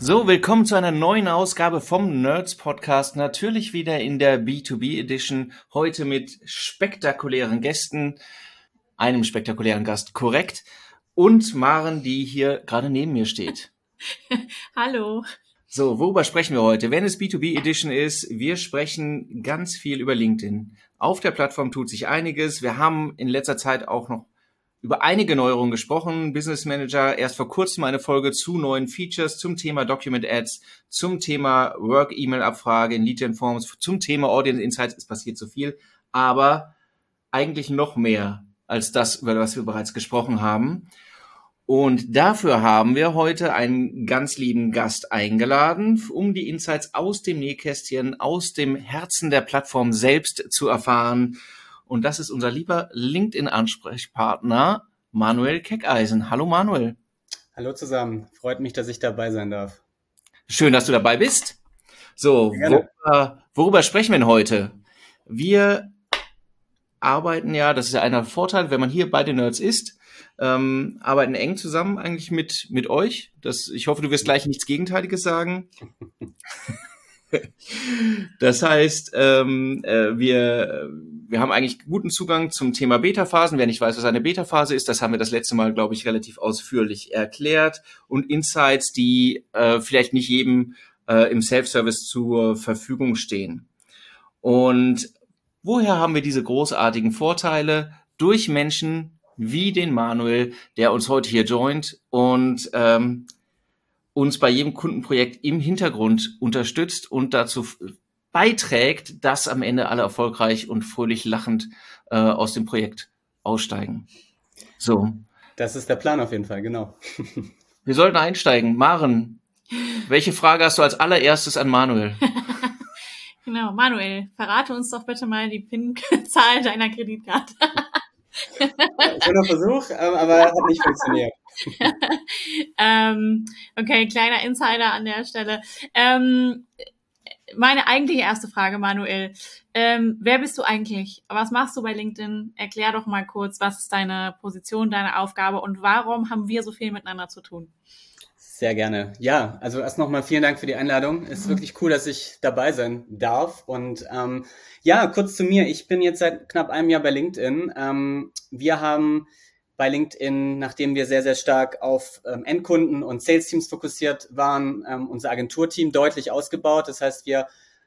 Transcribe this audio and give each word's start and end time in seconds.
So, 0.00 0.28
willkommen 0.28 0.64
zu 0.64 0.76
einer 0.76 0.92
neuen 0.92 1.26
Ausgabe 1.26 1.80
vom 1.80 2.22
Nerds 2.22 2.54
Podcast. 2.54 3.16
Natürlich 3.16 3.72
wieder 3.72 3.98
in 3.98 4.20
der 4.20 4.40
B2B 4.40 5.00
Edition. 5.00 5.52
Heute 5.74 6.04
mit 6.04 6.38
spektakulären 6.44 7.60
Gästen. 7.60 8.14
Einem 8.96 9.24
spektakulären 9.24 9.82
Gast, 9.82 10.14
korrekt. 10.14 10.64
Und 11.14 11.52
Maren, 11.56 12.04
die 12.04 12.24
hier 12.24 12.62
gerade 12.64 12.90
neben 12.90 13.12
mir 13.12 13.26
steht. 13.26 13.72
Hallo. 14.76 15.24
So, 15.66 15.98
worüber 15.98 16.22
sprechen 16.22 16.54
wir 16.54 16.62
heute? 16.62 16.92
Wenn 16.92 17.04
es 17.04 17.18
B2B 17.18 17.58
Edition 17.58 17.90
ist, 17.90 18.30
wir 18.30 18.56
sprechen 18.56 19.42
ganz 19.42 19.76
viel 19.76 20.00
über 20.00 20.14
LinkedIn. 20.14 20.76
Auf 20.98 21.18
der 21.18 21.32
Plattform 21.32 21.72
tut 21.72 21.88
sich 21.88 22.06
einiges. 22.06 22.62
Wir 22.62 22.76
haben 22.76 23.14
in 23.16 23.26
letzter 23.26 23.56
Zeit 23.56 23.88
auch 23.88 24.08
noch 24.08 24.26
über 24.80 25.02
einige 25.02 25.34
Neuerungen 25.34 25.70
gesprochen. 25.70 26.32
Business 26.32 26.64
Manager, 26.64 27.18
erst 27.18 27.36
vor 27.36 27.48
kurzem 27.48 27.84
eine 27.84 27.98
Folge 27.98 28.32
zu 28.32 28.58
neuen 28.58 28.88
Features 28.88 29.38
zum 29.38 29.56
Thema 29.56 29.84
Document 29.84 30.24
Ads, 30.24 30.60
zum 30.88 31.18
Thema 31.20 31.74
Work-E-Mail-Abfrage 31.78 32.94
in 32.94 33.04
Lead 33.04 33.18
Gen 33.18 33.34
Forms, 33.34 33.76
zum 33.78 34.00
Thema 34.00 34.28
Audience 34.28 34.62
Insights. 34.62 34.96
Es 34.96 35.06
passiert 35.06 35.36
so 35.36 35.46
viel, 35.46 35.78
aber 36.12 36.74
eigentlich 37.30 37.70
noch 37.70 37.96
mehr 37.96 38.44
als 38.66 38.92
das, 38.92 39.16
über 39.16 39.36
was 39.36 39.56
wir 39.56 39.64
bereits 39.64 39.94
gesprochen 39.94 40.40
haben. 40.40 40.88
Und 41.66 42.16
dafür 42.16 42.62
haben 42.62 42.94
wir 42.94 43.12
heute 43.12 43.52
einen 43.52 44.06
ganz 44.06 44.38
lieben 44.38 44.72
Gast 44.72 45.12
eingeladen, 45.12 46.02
um 46.10 46.32
die 46.32 46.48
Insights 46.48 46.94
aus 46.94 47.20
dem 47.20 47.40
Nähkästchen, 47.40 48.18
aus 48.20 48.54
dem 48.54 48.74
Herzen 48.74 49.28
der 49.28 49.42
Plattform 49.42 49.92
selbst 49.92 50.46
zu 50.50 50.68
erfahren. 50.68 51.36
Und 51.88 52.02
das 52.02 52.18
ist 52.18 52.30
unser 52.30 52.50
lieber 52.50 52.90
LinkedIn-Ansprechpartner 52.92 54.86
Manuel 55.10 55.60
Keckeisen. 55.60 56.30
Hallo 56.30 56.44
Manuel. 56.44 56.96
Hallo 57.56 57.72
zusammen. 57.72 58.28
Freut 58.38 58.60
mich, 58.60 58.74
dass 58.74 58.88
ich 58.88 58.98
dabei 58.98 59.30
sein 59.30 59.50
darf. 59.50 59.82
Schön, 60.48 60.72
dass 60.72 60.84
du 60.86 60.92
dabei 60.92 61.16
bist. 61.16 61.56
So, 62.14 62.52
worüber, 62.52 63.42
worüber 63.54 63.82
sprechen 63.82 64.12
wir 64.12 64.18
denn 64.18 64.28
heute? 64.28 64.70
Wir 65.24 65.90
arbeiten 67.00 67.54
ja, 67.54 67.72
das 67.72 67.86
ist 67.86 67.94
ja 67.94 68.02
einer 68.02 68.24
Vorteil, 68.24 68.70
wenn 68.70 68.80
man 68.80 68.90
hier 68.90 69.10
bei 69.10 69.24
den 69.24 69.36
Nerds 69.36 69.60
ist, 69.60 69.98
ähm, 70.38 70.98
arbeiten 71.00 71.34
eng 71.34 71.56
zusammen 71.56 71.98
eigentlich 71.98 72.30
mit, 72.30 72.66
mit 72.70 72.88
euch. 72.90 73.32
Das, 73.40 73.68
ich 73.68 73.86
hoffe, 73.86 74.02
du 74.02 74.10
wirst 74.10 74.24
gleich 74.24 74.46
nichts 74.46 74.66
Gegenteiliges 74.66 75.22
sagen. 75.22 75.70
das 78.40 78.62
heißt, 78.62 79.12
ähm, 79.14 79.82
äh, 79.84 80.18
wir, 80.18 80.90
wir 81.28 81.40
haben 81.40 81.52
eigentlich 81.52 81.84
guten 81.84 82.10
Zugang 82.10 82.50
zum 82.50 82.72
Thema 82.72 82.98
Beta-Phasen. 82.98 83.58
Wer 83.58 83.66
nicht 83.66 83.80
weiß, 83.80 83.96
was 83.96 84.04
eine 84.04 84.20
Beta-Phase 84.20 84.74
ist, 84.74 84.88
das 84.88 85.02
haben 85.02 85.12
wir 85.12 85.18
das 85.18 85.30
letzte 85.30 85.54
Mal, 85.54 85.74
glaube 85.74 85.94
ich, 85.94 86.06
relativ 86.06 86.38
ausführlich 86.38 87.12
erklärt. 87.12 87.82
Und 88.06 88.30
Insights, 88.30 88.92
die 88.92 89.44
äh, 89.52 89.80
vielleicht 89.80 90.12
nicht 90.12 90.28
jedem 90.28 90.74
äh, 91.08 91.30
im 91.30 91.42
Self-Service 91.42 92.06
zur 92.06 92.56
Verfügung 92.56 93.14
stehen. 93.14 93.68
Und 94.40 95.10
woher 95.62 95.96
haben 95.96 96.14
wir 96.14 96.22
diese 96.22 96.42
großartigen 96.42 97.12
Vorteile? 97.12 97.92
Durch 98.16 98.48
Menschen 98.48 99.18
wie 99.36 99.72
den 99.72 99.92
Manuel, 99.92 100.52
der 100.76 100.92
uns 100.92 101.08
heute 101.08 101.30
hier 101.30 101.44
joint 101.44 102.00
und 102.10 102.68
ähm, 102.72 103.26
uns 104.18 104.40
bei 104.40 104.50
jedem 104.50 104.74
Kundenprojekt 104.74 105.44
im 105.44 105.60
Hintergrund 105.60 106.38
unterstützt 106.40 107.08
und 107.08 107.34
dazu 107.34 107.64
beiträgt, 108.32 109.24
dass 109.24 109.46
am 109.46 109.62
Ende 109.62 109.88
alle 109.88 110.02
erfolgreich 110.02 110.68
und 110.68 110.82
fröhlich 110.82 111.24
lachend 111.24 111.68
äh, 112.10 112.16
aus 112.16 112.52
dem 112.52 112.64
Projekt 112.64 113.12
aussteigen. 113.44 114.08
So. 114.76 115.12
Das 115.54 115.76
ist 115.76 115.88
der 115.88 115.94
Plan 115.94 116.18
auf 116.18 116.32
jeden 116.32 116.44
Fall, 116.44 116.62
genau. 116.62 116.98
Wir 117.84 117.94
sollten 117.94 118.16
einsteigen. 118.16 118.74
Maren, 118.74 119.40
welche 120.08 120.32
Frage 120.32 120.64
hast 120.64 120.78
du 120.78 120.82
als 120.82 120.98
allererstes 120.98 121.56
an 121.56 121.68
Manuel? 121.68 122.16
genau, 123.44 123.70
Manuel, 123.70 124.30
verrate 124.34 124.74
uns 124.74 124.90
doch 124.90 125.06
bitte 125.06 125.26
mal 125.26 125.48
die 125.48 125.60
PIN-Zahl 125.60 126.62
deiner 126.64 126.90
Kreditkarte. 126.90 127.54
Schöner 128.58 129.44
Versuch, 129.44 129.96
aber 129.96 130.40
hat 130.40 130.52
nicht 130.66 130.82
funktioniert. 130.82 131.32
ähm, 132.78 133.44
okay, 133.76 134.08
kleiner 134.08 134.42
Insider 134.42 134.92
an 134.92 135.04
der 135.04 135.24
Stelle. 135.24 135.62
Ähm, 135.94 136.66
meine 137.56 137.86
eigentliche 137.86 138.22
erste 138.22 138.48
Frage, 138.48 138.78
Manuel. 138.78 139.32
Ähm, 139.74 140.18
wer 140.20 140.38
bist 140.38 140.58
du 140.58 140.62
eigentlich? 140.62 141.22
Was 141.28 141.50
machst 141.50 141.76
du 141.76 141.82
bei 141.82 141.92
LinkedIn? 141.92 142.52
Erklär 142.56 142.92
doch 142.92 143.06
mal 143.06 143.24
kurz, 143.26 143.60
was 143.60 143.80
ist 143.80 143.92
deine 143.92 144.34
Position, 144.40 144.90
deine 144.90 145.18
Aufgabe 145.18 145.60
und 145.60 145.82
warum 145.82 146.30
haben 146.30 146.48
wir 146.48 146.62
so 146.62 146.72
viel 146.72 146.92
miteinander 146.92 147.28
zu 147.28 147.40
tun? 147.40 147.72
Sehr 148.58 148.74
gerne. 148.74 149.12
Ja, 149.20 149.56
also 149.60 149.78
erst 149.78 149.98
nochmal 149.98 150.24
vielen 150.24 150.42
Dank 150.42 150.58
für 150.58 150.66
die 150.66 150.74
Einladung. 150.74 151.24
Es 151.24 151.40
ist 151.40 151.46
mhm. 151.46 151.50
wirklich 151.50 151.80
cool, 151.80 151.90
dass 151.90 152.08
ich 152.08 152.38
dabei 152.40 152.72
sein 152.72 153.04
darf. 153.08 153.62
Und 153.66 154.04
ähm, 154.10 154.46
ja, 154.82 155.06
kurz 155.06 155.36
zu 155.36 155.44
mir. 155.44 155.68
Ich 155.68 155.86
bin 155.86 156.02
jetzt 156.02 156.18
seit 156.18 156.48
knapp 156.48 156.68
einem 156.68 156.90
Jahr 156.90 157.00
bei 157.00 157.10
LinkedIn. 157.10 157.72
Ähm, 157.76 158.32
wir 158.50 158.80
haben 158.80 159.28
bei 159.78 159.88
LinkedIn, 159.88 160.58
nachdem 160.58 160.96
wir 160.96 161.06
sehr, 161.06 161.22
sehr 161.22 161.36
stark 161.36 161.80
auf 161.80 162.20
ähm, 162.26 162.44
Endkunden 162.44 163.04
und 163.04 163.22
Sales-Teams 163.22 163.68
fokussiert 163.68 164.28
waren, 164.30 164.84
ähm, 164.86 165.08
unser 165.08 165.30
Agenturteam 165.30 165.92
deutlich 165.92 166.32
ausgebaut. 166.32 166.88
Das 166.88 167.00
heißt, 167.00 167.24
wir 167.26 167.46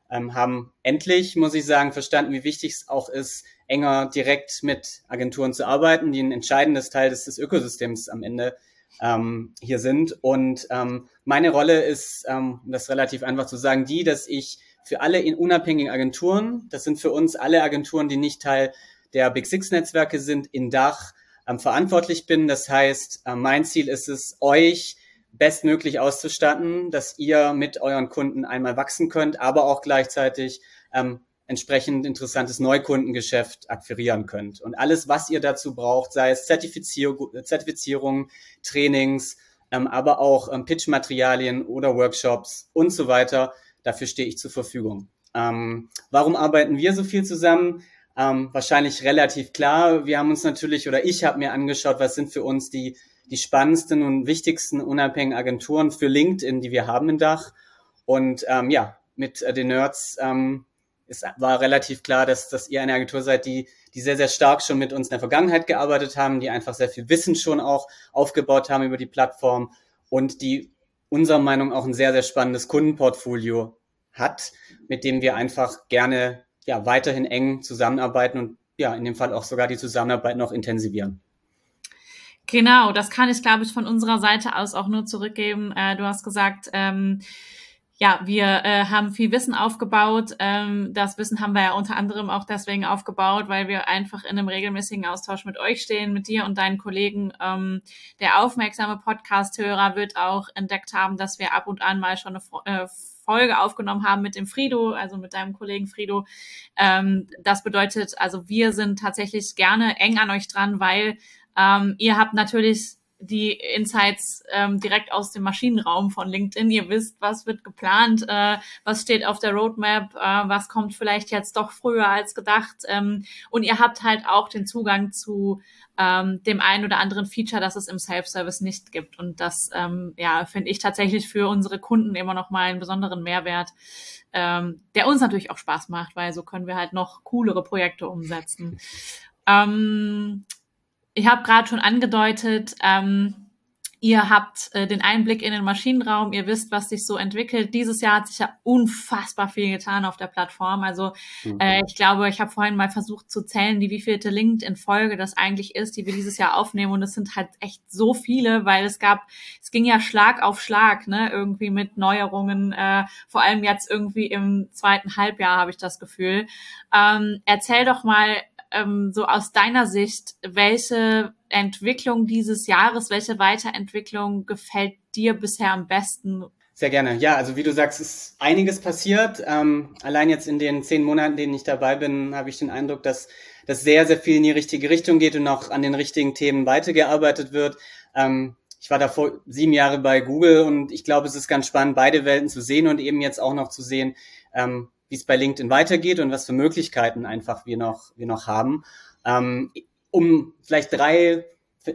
ähm, 0.10 0.34
haben 0.34 0.72
endlich, 0.84 1.36
muss 1.36 1.54
ich 1.54 1.66
sagen, 1.66 1.92
verstanden, 1.92 2.32
wie 2.32 2.46
wichtig 2.46 2.72
es 2.72 2.88
auch 2.88 3.10
ist, 3.10 3.46
enger 3.68 4.10
direkt 4.10 4.64
mit 4.64 5.02
Agenturen 5.10 5.54
zu 5.54 5.68
arbeiten, 5.68 6.14
die 6.14 6.24
ein 6.24 6.32
entscheidendes 6.32 6.90
Teil 6.90 7.10
des, 7.10 7.26
des 7.26 7.38
Ökosystems 7.38 8.08
am 8.08 8.24
Ende 8.24 8.56
ähm, 9.02 9.54
hier 9.60 9.80
sind. 9.80 10.18
Und 10.22 10.68
ähm, 10.70 11.10
meine 11.26 11.50
Rolle 11.50 11.84
ist, 11.84 12.26
ähm, 12.26 12.62
um 12.66 12.72
das 12.72 12.90
relativ 12.90 13.22
einfach 13.22 13.48
zu 13.48 13.58
sagen, 13.58 13.84
die, 13.84 14.06
dass 14.06 14.30
ich 14.30 14.60
für 14.86 15.02
alle 15.02 15.20
in 15.20 15.36
unabhängigen 15.36 15.92
Agenturen, 15.92 16.68
das 16.70 16.86
sind 16.86 17.02
für 17.02 17.12
uns 17.12 17.36
alle 17.36 17.62
Agenturen, 17.64 18.08
die 18.08 18.18
nicht 18.18 18.42
Teil 18.42 18.74
der 19.14 19.30
Big 19.30 19.46
Six 19.46 19.72
Netzwerke 19.72 20.22
sind, 20.22 20.48
in 20.48 20.70
Dach 20.70 21.14
ähm, 21.48 21.60
verantwortlich 21.60 22.26
bin. 22.26 22.48
Das 22.48 22.70
heißt, 22.70 23.22
äh, 23.26 23.36
mein 23.36 23.66
Ziel 23.66 23.88
ist 23.88 24.10
es, 24.10 24.38
euch 24.40 24.96
bestmöglich 25.32 26.00
auszustatten, 26.00 26.92
dass 26.92 27.18
ihr 27.18 27.54
mit 27.54 27.82
euren 27.82 28.10
Kunden 28.10 28.46
einmal 28.46 28.78
wachsen 28.78 29.10
könnt, 29.10 29.40
aber 29.40 29.64
auch 29.66 29.82
gleichzeitig 29.82 30.62
ähm, 30.94 31.22
entsprechend 31.48 32.06
interessantes 32.06 32.60
Neukundengeschäft 32.60 33.70
akquirieren 33.70 34.26
könnt. 34.26 34.62
Und 34.62 34.76
alles, 34.76 35.08
was 35.08 35.30
ihr 35.30 35.40
dazu 35.42 35.76
braucht, 35.76 36.14
sei 36.14 36.32
es 36.32 36.46
Zertifizierung, 36.46 37.32
Zertifizierung 37.44 38.30
Trainings, 38.64 39.38
ähm, 39.72 39.88
aber 39.88 40.20
auch 40.20 40.52
ähm, 40.52 40.66
Pitch-Materialien 40.66 41.66
oder 41.66 41.96
Workshops 41.96 42.70
und 42.74 42.92
so 42.92 43.08
weiter, 43.08 43.54
dafür 43.84 44.08
stehe 44.08 44.28
ich 44.28 44.38
zur 44.38 44.52
Verfügung. 44.52 45.10
Ähm, 45.34 45.90
warum 46.10 46.36
arbeiten 46.36 46.78
wir 46.78 46.94
so 46.94 47.04
viel 47.04 47.24
zusammen? 47.24 47.84
Ähm, 48.18 48.50
wahrscheinlich 48.52 49.04
relativ 49.04 49.54
klar. 49.54 50.06
Wir 50.06 50.20
haben 50.20 50.30
uns 50.30 50.44
natürlich, 50.44 50.88
oder 50.88 51.06
ich 51.06 51.24
habe 51.24 51.40
mir 51.40 51.54
angeschaut, 51.54 52.00
was 52.00 52.16
sind 52.16 52.32
für 52.32 52.44
uns 52.44 52.70
die, 52.70 52.98
die 53.26 53.38
spannendsten 53.38 54.04
und 54.04 54.28
wichtigsten 54.28 54.82
unabhängigen 54.82 55.38
Agenturen 55.38 55.92
für 55.92 56.08
LinkedIn, 56.08 56.62
die 56.62 56.72
wir 56.72 56.88
haben 56.88 57.10
im 57.10 57.18
Dach. 57.18 57.54
Und 58.06 58.46
ähm, 58.48 58.70
ja, 58.70 58.98
mit 59.16 59.42
äh, 59.42 59.54
den 59.54 59.68
Nerds 59.68 60.18
ähm, 60.20 60.66
es 61.12 61.24
war 61.38 61.60
relativ 61.60 62.04
klar, 62.04 62.26
dass, 62.26 62.48
dass 62.48 62.70
ihr 62.70 62.82
eine 62.82 62.94
Agentur 62.94 63.22
seid, 63.22 63.46
die, 63.46 63.68
die 63.94 64.00
sehr, 64.00 64.16
sehr 64.16 64.30
stark 64.30 64.62
schon 64.62 64.78
mit 64.78 64.94
uns 64.94 65.08
in 65.08 65.12
der 65.12 65.20
Vergangenheit 65.20 65.68
gearbeitet 65.68 66.16
haben, 66.16 66.40
die 66.40 66.50
einfach 66.50 66.74
sehr 66.74 66.88
viel 66.88 67.10
Wissen 67.10 67.36
schon 67.36 67.60
auch 67.60 67.90
aufgebaut 68.14 68.70
haben 68.70 68.86
über 68.86 68.96
die 68.96 69.06
Plattform 69.06 69.74
und 70.10 70.42
die 70.42 70.72
unserer 71.10 71.40
Meinung 71.40 71.74
auch 71.74 71.84
ein 71.84 71.94
sehr, 71.94 72.14
sehr 72.14 72.24
spannendes 72.24 72.70
Kundenportfolio 72.70 73.78
hat, 74.14 74.54
mit 74.88 75.04
dem 75.04 75.22
wir 75.22 75.36
einfach 75.36 75.90
gerne 75.90 76.46
ja, 76.66 76.86
weiterhin 76.86 77.26
eng 77.26 77.62
zusammenarbeiten 77.62 78.38
und 78.40 78.58
ja, 78.78 78.94
in 78.96 79.06
dem 79.06 79.16
Fall 79.16 79.34
auch 79.34 79.44
sogar 79.44 79.68
die 79.68 79.78
Zusammenarbeit 79.78 80.38
noch 80.38 80.52
intensivieren. 80.52 81.22
Genau, 82.48 82.92
das 82.92 83.10
kann 83.10 83.30
ich, 83.30 83.42
glaube 83.42 83.64
ich, 83.64 83.72
von 83.72 83.88
unserer 83.88 84.20
Seite 84.20 84.56
aus 84.56 84.74
auch 84.74 84.88
nur 84.88 85.06
zurückgeben. 85.06 85.72
Äh, 85.72 85.96
du 85.96 86.04
hast 86.04 86.24
gesagt, 86.24 86.70
ähm, 86.74 87.20
ja, 88.02 88.20
wir 88.26 88.66
äh, 88.66 88.86
haben 88.86 89.12
viel 89.12 89.32
Wissen 89.32 89.54
aufgebaut. 89.54 90.32
Ähm, 90.40 90.92
das 90.92 91.20
Wissen 91.20 91.40
haben 91.40 91.54
wir 91.54 91.62
ja 91.62 91.74
unter 91.74 91.96
anderem 91.96 92.32
auch 92.32 92.46
deswegen 92.46 92.84
aufgebaut, 92.84 93.48
weil 93.48 93.68
wir 93.68 93.88
einfach 93.88 94.24
in 94.24 94.40
einem 94.40 94.48
regelmäßigen 94.48 95.06
Austausch 95.06 95.46
mit 95.46 95.60
euch 95.60 95.84
stehen, 95.84 96.12
mit 96.12 96.28
dir 96.28 96.46
und 96.46 96.58
deinen 96.58 96.80
Kollegen. 96.80 97.32
Ähm, 97.40 97.84
der 98.20 98.42
aufmerksame 98.42 98.98
Podcast-Hörer 98.98 99.96
wird 99.96 100.16
auch 100.16 100.48
entdeckt 100.56 100.94
haben, 100.94 101.16
dass 101.16 101.38
wir 101.38 101.54
ab 101.54 101.68
und 101.68 101.84
an 101.84 102.00
mal 102.00 102.18
schon 102.18 102.36
eine 102.36 102.84
äh, 102.84 102.88
Folge 103.32 103.60
aufgenommen 103.60 104.04
haben 104.04 104.22
mit 104.22 104.36
dem 104.36 104.46
Frido, 104.46 104.92
also 104.92 105.16
mit 105.16 105.34
deinem 105.34 105.54
Kollegen 105.54 105.88
Frido. 105.88 106.26
Ähm, 106.76 107.28
das 107.42 107.64
bedeutet, 107.64 108.14
also 108.18 108.50
wir 108.50 108.74
sind 108.74 109.00
tatsächlich 109.00 109.56
gerne 109.56 109.98
eng 110.02 110.18
an 110.18 110.30
euch 110.32 110.50
dran, 110.50 110.82
weil 110.82 111.18
ähm, 111.56 111.96
ihr 111.98 112.18
habt 112.18 112.34
natürlich 112.34 112.98
die 113.22 113.52
Insights 113.52 114.44
ähm, 114.52 114.80
direkt 114.80 115.12
aus 115.12 115.32
dem 115.32 115.44
Maschinenraum 115.44 116.10
von 116.10 116.28
LinkedIn. 116.28 116.72
Ihr 116.72 116.90
wisst, 116.90 117.22
was 117.22 117.46
wird 117.46 117.64
geplant, 117.64 118.26
äh, 118.28 118.58
was 118.84 119.04
steht 119.04 119.26
auf 119.26 119.40
der 119.40 119.54
Roadmap, 119.54 120.16
äh, 120.16 120.20
was 120.20 120.68
kommt 120.68 120.96
vielleicht 120.96 121.30
jetzt 121.30 121.56
doch 121.56 121.72
früher 121.72 122.08
als 122.08 122.36
gedacht. 122.36 122.78
Ähm, 122.88 123.26
und 123.52 123.64
ihr 123.64 123.80
habt 123.80 124.04
halt 124.04 124.26
auch 124.28 124.50
den 124.50 124.66
Zugang 124.66 125.12
zu 125.12 125.62
ähm, 125.98 126.42
dem 126.44 126.60
einen 126.60 126.86
oder 126.86 126.98
anderen 126.98 127.26
Feature, 127.26 127.62
das 127.62 127.76
es 127.76 127.88
im 127.88 128.00
Self-Service 128.00 128.62
nicht 128.62 128.92
gibt. 128.92 129.20
Und 129.20 129.40
das, 129.40 129.70
ähm, 129.74 130.14
ja, 130.18 130.46
finde 130.46 130.72
ich 130.72 130.80
tatsächlich 130.80 131.30
für 131.30 131.48
unsere 131.48 131.80
Kunden 131.80 132.16
immer 132.16 132.34
noch 132.34 132.50
mal 132.50 132.70
einen 132.70 132.80
besonderen 132.80 133.22
Mehrwert, 133.22 133.70
ähm, 134.34 134.82
der 134.96 135.08
uns 135.08 135.22
natürlich 135.22 135.52
auch 135.52 135.58
Spaß 135.58 135.90
macht, 135.90 136.16
weil 136.16 136.34
so 136.34 136.44
können 136.44 136.66
wir 136.66 136.76
halt 136.76 136.94
noch 136.94 137.24
coolere 137.24 137.64
Projekte 137.64 138.10
umsetzen. 138.10 138.80
Ähm, 139.46 140.46
ich 141.14 141.28
habe 141.28 141.44
gerade 141.44 141.68
schon 141.68 141.80
angedeutet, 141.80 142.76
ähm, 142.82 143.42
ihr 144.04 144.32
habt 144.32 144.72
äh, 144.74 144.88
den 144.88 145.02
Einblick 145.02 145.44
in 145.44 145.54
den 145.54 145.64
Maschinenraum, 145.64 146.34
ihr 146.34 146.48
wisst, 146.48 146.72
was 146.72 146.90
sich 146.90 147.06
so 147.06 147.18
entwickelt. 147.18 147.76
Dieses 147.76 148.02
Jahr 148.02 148.16
hat 148.16 148.28
sich 148.28 148.40
ja 148.40 148.50
unfassbar 148.64 149.48
viel 149.48 149.70
getan 149.70 150.06
auf 150.06 150.18
der 150.18 150.26
Plattform. 150.26 150.82
Also 150.82 151.14
mhm. 151.44 151.60
äh, 151.60 151.84
ich 151.88 151.96
glaube, 151.96 152.28
ich 152.28 152.42
habe 152.42 152.50
vorhin 152.50 152.76
mal 152.76 152.90
versucht 152.90 153.30
zu 153.30 153.46
zählen, 153.46 153.80
die 153.80 153.92
wievielte 153.92 154.32
LinkedIn-Folge 154.32 155.18
das 155.18 155.38
eigentlich 155.38 155.76
ist, 155.76 155.98
die 155.98 156.08
wir 156.08 156.14
dieses 156.14 156.40
Jahr 156.40 156.58
aufnehmen. 156.58 156.92
Und 156.92 157.04
es 157.04 157.14
sind 157.14 157.36
halt 157.36 157.50
echt 157.60 157.84
so 157.92 158.16
viele, 158.16 158.66
weil 158.66 158.86
es 158.86 158.98
gab, 158.98 159.22
es 159.62 159.70
ging 159.70 159.86
ja 159.86 160.00
Schlag 160.00 160.42
auf 160.42 160.60
Schlag, 160.62 161.08
ne, 161.08 161.30
irgendwie 161.32 161.70
mit 161.70 161.96
Neuerungen, 161.96 162.74
äh, 162.74 163.04
vor 163.28 163.44
allem 163.44 163.64
jetzt 163.64 163.90
irgendwie 163.92 164.26
im 164.26 164.70
zweiten 164.72 165.16
Halbjahr 165.16 165.58
habe 165.58 165.70
ich 165.70 165.78
das 165.78 166.00
Gefühl. 166.00 166.48
Ähm, 166.92 167.44
erzähl 167.46 167.86
doch 167.86 168.04
mal, 168.04 168.38
ähm, 168.72 169.12
so 169.14 169.26
aus 169.26 169.52
deiner 169.52 169.88
Sicht, 169.88 170.36
welche 170.42 171.34
Entwicklung 171.50 172.26
dieses 172.26 172.68
Jahres, 172.68 173.10
welche 173.10 173.40
Weiterentwicklung 173.40 174.46
gefällt 174.46 174.94
dir 175.16 175.34
bisher 175.34 175.72
am 175.74 175.88
besten? 175.88 176.46
Sehr 176.74 176.90
gerne. 176.90 177.16
Ja, 177.16 177.36
also 177.36 177.56
wie 177.56 177.64
du 177.64 177.74
sagst, 177.74 178.02
ist 178.02 178.36
einiges 178.40 178.80
passiert. 178.80 179.44
Ähm, 179.46 179.94
allein 180.02 180.30
jetzt 180.30 180.48
in 180.48 180.58
den 180.58 180.84
zehn 180.84 181.04
Monaten, 181.04 181.34
in 181.34 181.38
denen 181.38 181.54
ich 181.54 181.64
dabei 181.64 181.96
bin, 181.96 182.34
habe 182.34 182.50
ich 182.50 182.58
den 182.58 182.70
Eindruck, 182.70 183.04
dass 183.04 183.28
das 183.68 183.82
sehr, 183.82 184.08
sehr 184.08 184.18
viel 184.18 184.38
in 184.38 184.44
die 184.44 184.52
richtige 184.52 184.90
Richtung 184.90 185.20
geht 185.20 185.36
und 185.36 185.48
auch 185.48 185.70
an 185.70 185.82
den 185.82 185.94
richtigen 185.94 186.34
Themen 186.34 186.66
weitergearbeitet 186.66 187.52
wird. 187.52 187.78
Ähm, 188.16 188.56
ich 188.80 188.90
war 188.90 188.98
davor 188.98 189.42
sieben 189.46 189.74
Jahre 189.74 190.00
bei 190.00 190.22
Google 190.22 190.62
und 190.62 190.92
ich 190.92 191.04
glaube, 191.04 191.28
es 191.28 191.36
ist 191.36 191.48
ganz 191.48 191.68
spannend, 191.68 191.96
beide 191.96 192.26
Welten 192.26 192.50
zu 192.50 192.62
sehen 192.62 192.88
und 192.88 193.00
eben 193.00 193.22
jetzt 193.22 193.40
auch 193.40 193.54
noch 193.54 193.70
zu 193.70 193.84
sehen, 193.84 194.16
ähm, 194.56 194.90
wie 195.12 195.16
es 195.16 195.26
bei 195.26 195.36
LinkedIn 195.36 195.70
weitergeht 195.70 196.22
und 196.22 196.32
was 196.32 196.46
für 196.46 196.54
Möglichkeiten 196.54 197.26
einfach 197.26 197.66
wir 197.66 197.76
noch, 197.76 198.14
wir 198.16 198.26
noch 198.28 198.48
haben. 198.48 198.86
Ähm, 199.26 199.72
um 200.10 200.54
vielleicht 200.64 200.94
drei 200.94 201.46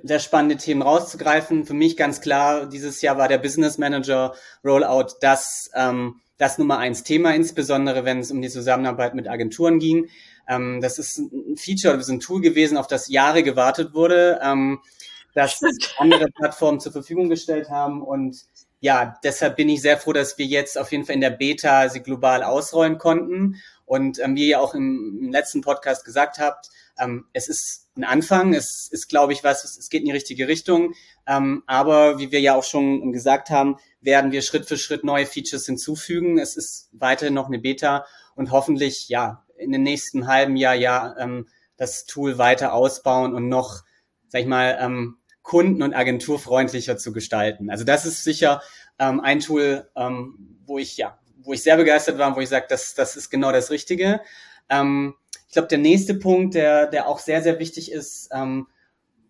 sehr 0.02 0.18
spannende 0.18 0.56
Themen 0.56 0.82
rauszugreifen. 0.82 1.64
Für 1.64 1.72
mich 1.72 1.96
ganz 1.96 2.20
klar, 2.20 2.66
dieses 2.66 3.00
Jahr 3.00 3.16
war 3.16 3.28
der 3.28 3.38
Business 3.38 3.78
Manager 3.78 4.34
Rollout 4.62 5.14
das, 5.22 5.70
ähm, 5.74 6.20
das 6.36 6.58
Nummer 6.58 6.78
eins 6.78 7.04
Thema, 7.04 7.34
insbesondere 7.34 8.04
wenn 8.04 8.18
es 8.18 8.30
um 8.30 8.42
die 8.42 8.50
Zusammenarbeit 8.50 9.14
mit 9.14 9.28
Agenturen 9.28 9.78
ging. 9.78 10.08
Ähm, 10.46 10.80
das 10.82 10.98
ist 10.98 11.18
ein 11.18 11.56
Feature, 11.56 11.96
das 11.96 12.08
ist 12.08 12.12
ein 12.12 12.20
Tool 12.20 12.42
gewesen, 12.42 12.76
auf 12.76 12.86
das 12.86 13.08
Jahre 13.08 13.42
gewartet 13.42 13.94
wurde, 13.94 14.40
ähm, 14.42 14.80
das 15.32 15.60
andere 15.98 16.28
Plattformen 16.28 16.80
zur 16.80 16.92
Verfügung 16.92 17.30
gestellt 17.30 17.70
haben 17.70 18.02
und 18.02 18.36
ja, 18.87 19.19
deshalb 19.25 19.56
bin 19.56 19.69
ich 19.69 19.83
sehr 19.83 19.99
froh, 19.99 20.12
dass 20.12 20.38
wir 20.38 20.47
jetzt 20.47 20.79
auf 20.79 20.93
jeden 20.93 21.05
Fall 21.05 21.17
in 21.17 21.21
der 21.21 21.31
Beta 21.31 21.88
sie 21.88 22.05
global 22.05 22.44
ausrollen 22.44 22.99
konnten. 22.99 23.56
Und 23.85 24.21
ähm, 24.21 24.37
wie 24.37 24.47
ihr 24.47 24.61
auch 24.61 24.75
im, 24.75 25.19
im 25.21 25.33
letzten 25.33 25.61
Podcast 25.61 26.05
gesagt 26.05 26.38
habt, 26.38 26.69
ähm, 26.97 27.25
es 27.33 27.49
ist 27.49 27.88
ein 27.97 28.05
Anfang, 28.05 28.55
es 28.55 28.88
ist, 28.88 29.09
glaube 29.09 29.33
ich, 29.33 29.43
was, 29.43 29.65
es, 29.65 29.91
geht 29.91 30.03
in 30.03 30.06
die 30.06 30.12
richtige 30.12 30.47
Richtung. 30.47 30.94
Ähm, 31.27 31.65
aber 31.67 32.21
wie 32.21 32.31
wir 32.31 32.41
ja 32.41 32.55
auch 32.55 32.62
schon 32.62 33.11
gesagt 33.11 33.50
haben, 33.50 33.77
werden 34.00 34.31
wir 34.31 34.41
Schritt 34.41 34.67
für 34.67 34.79
Schritt 34.79 35.03
neue 35.03 35.27
Features 35.27 35.67
hinzufügen. 35.67 36.38
Es 36.38 36.56
ist 36.56 36.88
weiterhin 36.93 37.35
noch 37.35 37.49
eine 37.49 37.59
Beta 37.59 38.06
und 38.37 38.53
hoffentlich, 38.53 39.09
ja, 39.09 39.44
in 39.59 39.73
den 39.73 39.83
nächsten 39.83 40.29
halben 40.29 40.55
Jahr, 40.55 40.77
ja, 40.77 41.17
ähm, 41.19 41.49
das 41.77 42.06
Tool 42.06 42.38
weiter 42.38 42.73
ausbauen 42.73 43.35
und 43.35 43.49
noch, 43.49 43.83
sag 44.29 44.43
ich 44.43 44.47
mal, 44.47 44.79
ähm, 44.81 45.17
kunden- 45.46 45.82
und 45.82 45.94
agenturfreundlicher 45.94 46.98
zu 46.98 47.12
gestalten. 47.12 47.70
Also 47.70 47.84
das 47.84 48.04
ist 48.04 48.25
sicher 48.25 48.62
ähm, 48.98 49.20
ein 49.20 49.38
Tool, 49.38 49.88
ähm, 49.94 50.58
wo 50.66 50.76
ich 50.76 50.96
ja, 50.96 51.20
wo 51.38 51.52
ich 51.52 51.62
sehr 51.62 51.76
begeistert 51.76 52.19
war, 52.19 52.34
wo 52.34 52.40
ich 52.40 52.48
sage, 52.48 52.66
das, 52.69 52.94
das 52.94 53.14
ist 53.14 53.31
genau 53.31 53.52
das 53.52 53.70
Richtige. 53.70 54.20
Ähm, 54.69 55.14
ich 55.46 55.52
glaube, 55.52 55.69
der 55.69 55.78
nächste 55.78 56.14
Punkt, 56.14 56.56
der, 56.56 56.88
der 56.88 57.06
auch 57.06 57.20
sehr, 57.20 57.43
sehr 57.44 57.60
wichtig 57.60 57.93
ist 57.93 58.28
ähm, 58.32 58.66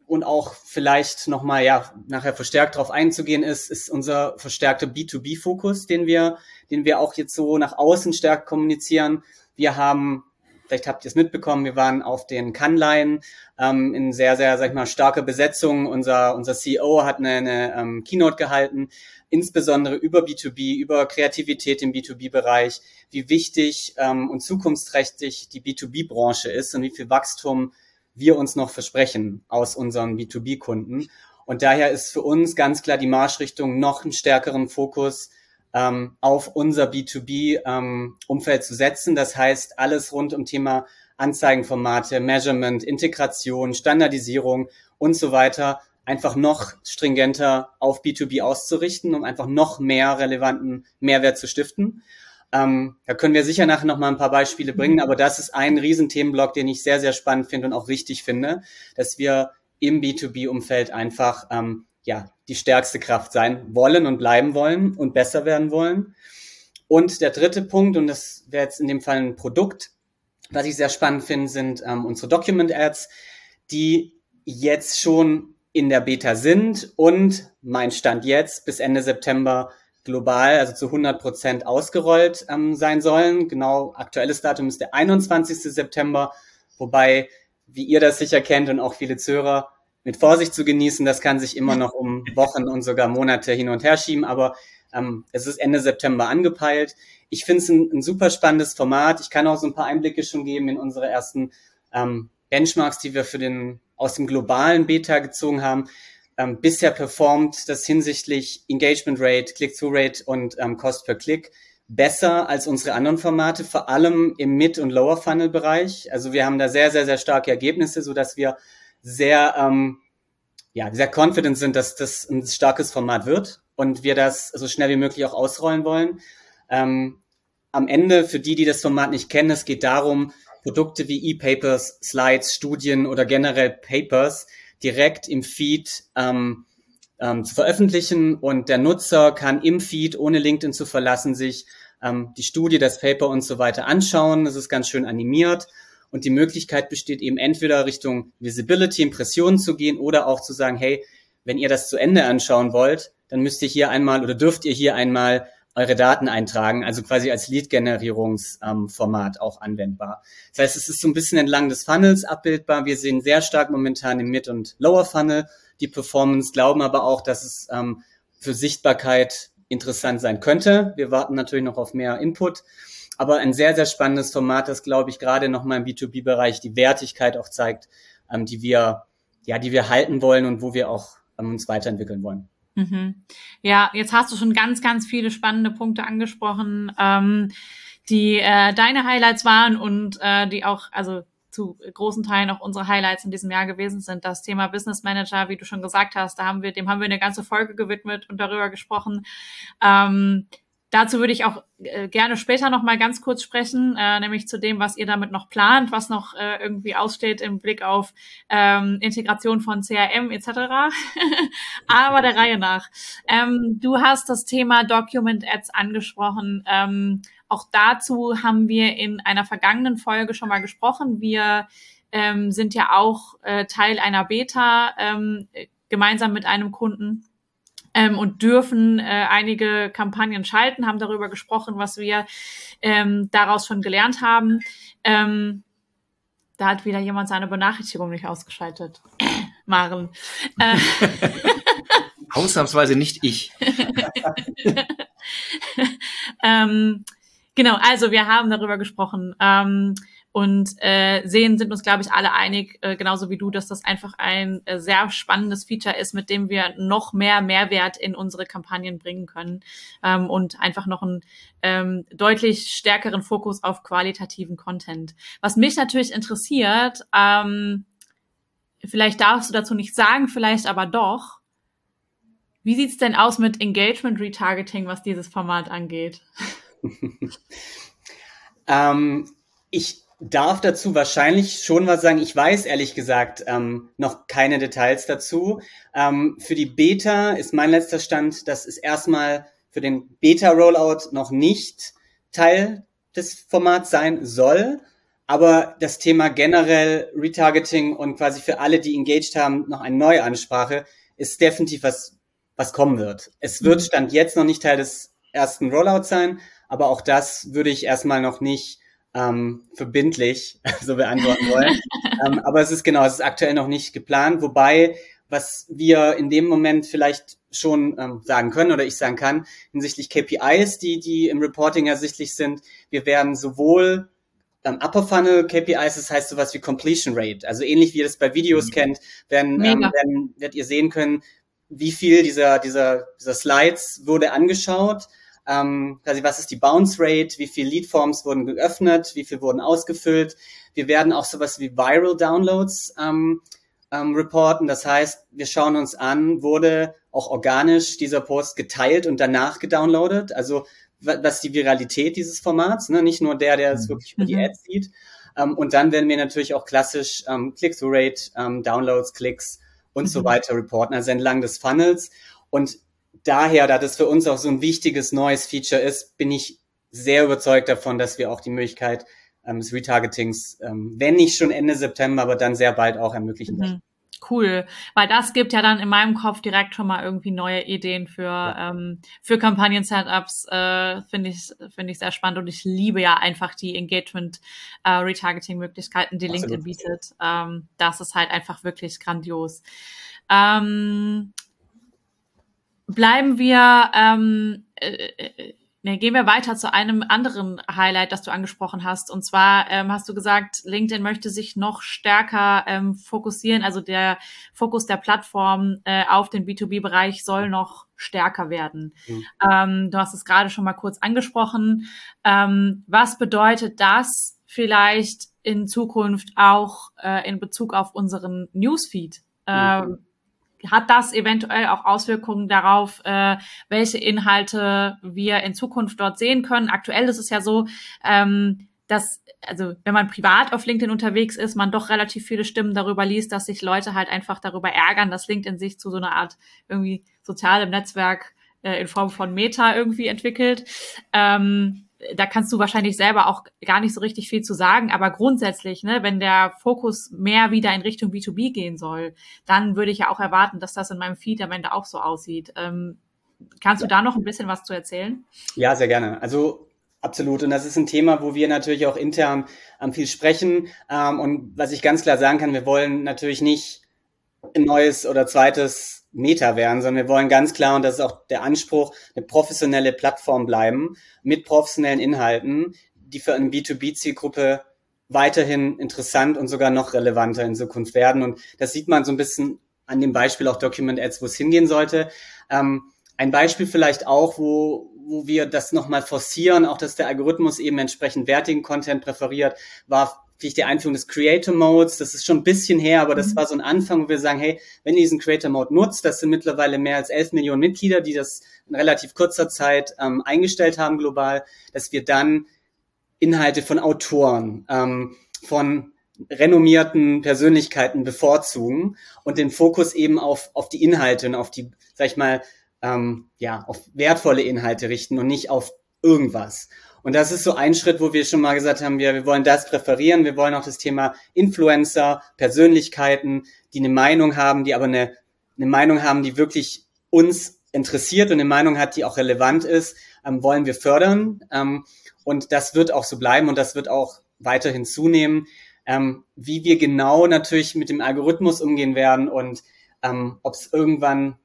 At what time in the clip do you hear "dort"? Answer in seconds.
426.01-426.19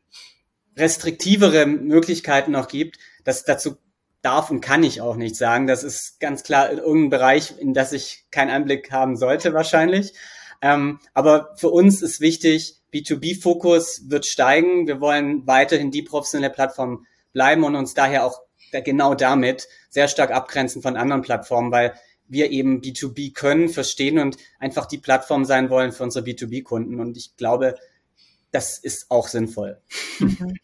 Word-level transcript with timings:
restriktivere 0.75 1.67
Möglichkeiten 1.67 2.49
noch 2.49 2.67
gibt, 2.67 2.97
das 3.23 3.43
dazu 3.43 3.77
darf 4.21 4.51
und 4.51 4.61
kann 4.61 4.83
ich 4.83 5.01
auch 5.01 5.15
nicht 5.15 5.35
sagen. 5.35 5.67
Das 5.67 5.83
ist 5.83 6.19
ganz 6.19 6.43
klar 6.43 6.69
in 6.69 6.77
irgendeinem 6.77 7.09
Bereich, 7.09 7.53
in 7.59 7.73
das 7.73 7.91
ich 7.91 8.25
keinen 8.31 8.51
Einblick 8.51 8.91
haben 8.91 9.17
sollte 9.17 9.53
wahrscheinlich. 9.53 10.13
Ähm, 10.61 10.99
aber 11.13 11.55
für 11.55 11.69
uns 11.69 12.01
ist 12.01 12.21
wichtig, 12.21 12.75
B2B-Fokus 12.93 14.09
wird 14.09 14.25
steigen. 14.25 14.85
Wir 14.85 15.01
wollen 15.01 15.47
weiterhin 15.47 15.91
die 15.91 16.03
professionelle 16.03 16.53
Plattform 16.53 17.05
bleiben 17.33 17.63
und 17.63 17.75
uns 17.75 17.93
daher 17.93 18.25
auch 18.25 18.41
genau 18.71 19.15
damit 19.15 19.67
sehr 19.89 20.07
stark 20.07 20.31
abgrenzen 20.31 20.81
von 20.81 20.97
anderen 20.97 21.21
Plattformen, 21.21 21.71
weil 21.71 21.93
wir 22.27 22.51
eben 22.51 22.81
B2B 22.81 23.33
können, 23.33 23.69
verstehen 23.69 24.19
und 24.19 24.37
einfach 24.59 24.85
die 24.85 24.97
Plattform 24.97 25.43
sein 25.43 25.69
wollen 25.69 25.91
für 25.91 26.03
unsere 26.03 26.25
B2B-Kunden. 26.25 26.99
Und 26.99 27.17
ich 27.17 27.35
glaube, 27.35 27.75
das 28.51 28.77
ist 28.77 29.09
auch 29.09 29.27
sinnvoll. 29.27 29.81
Mhm. 30.19 30.57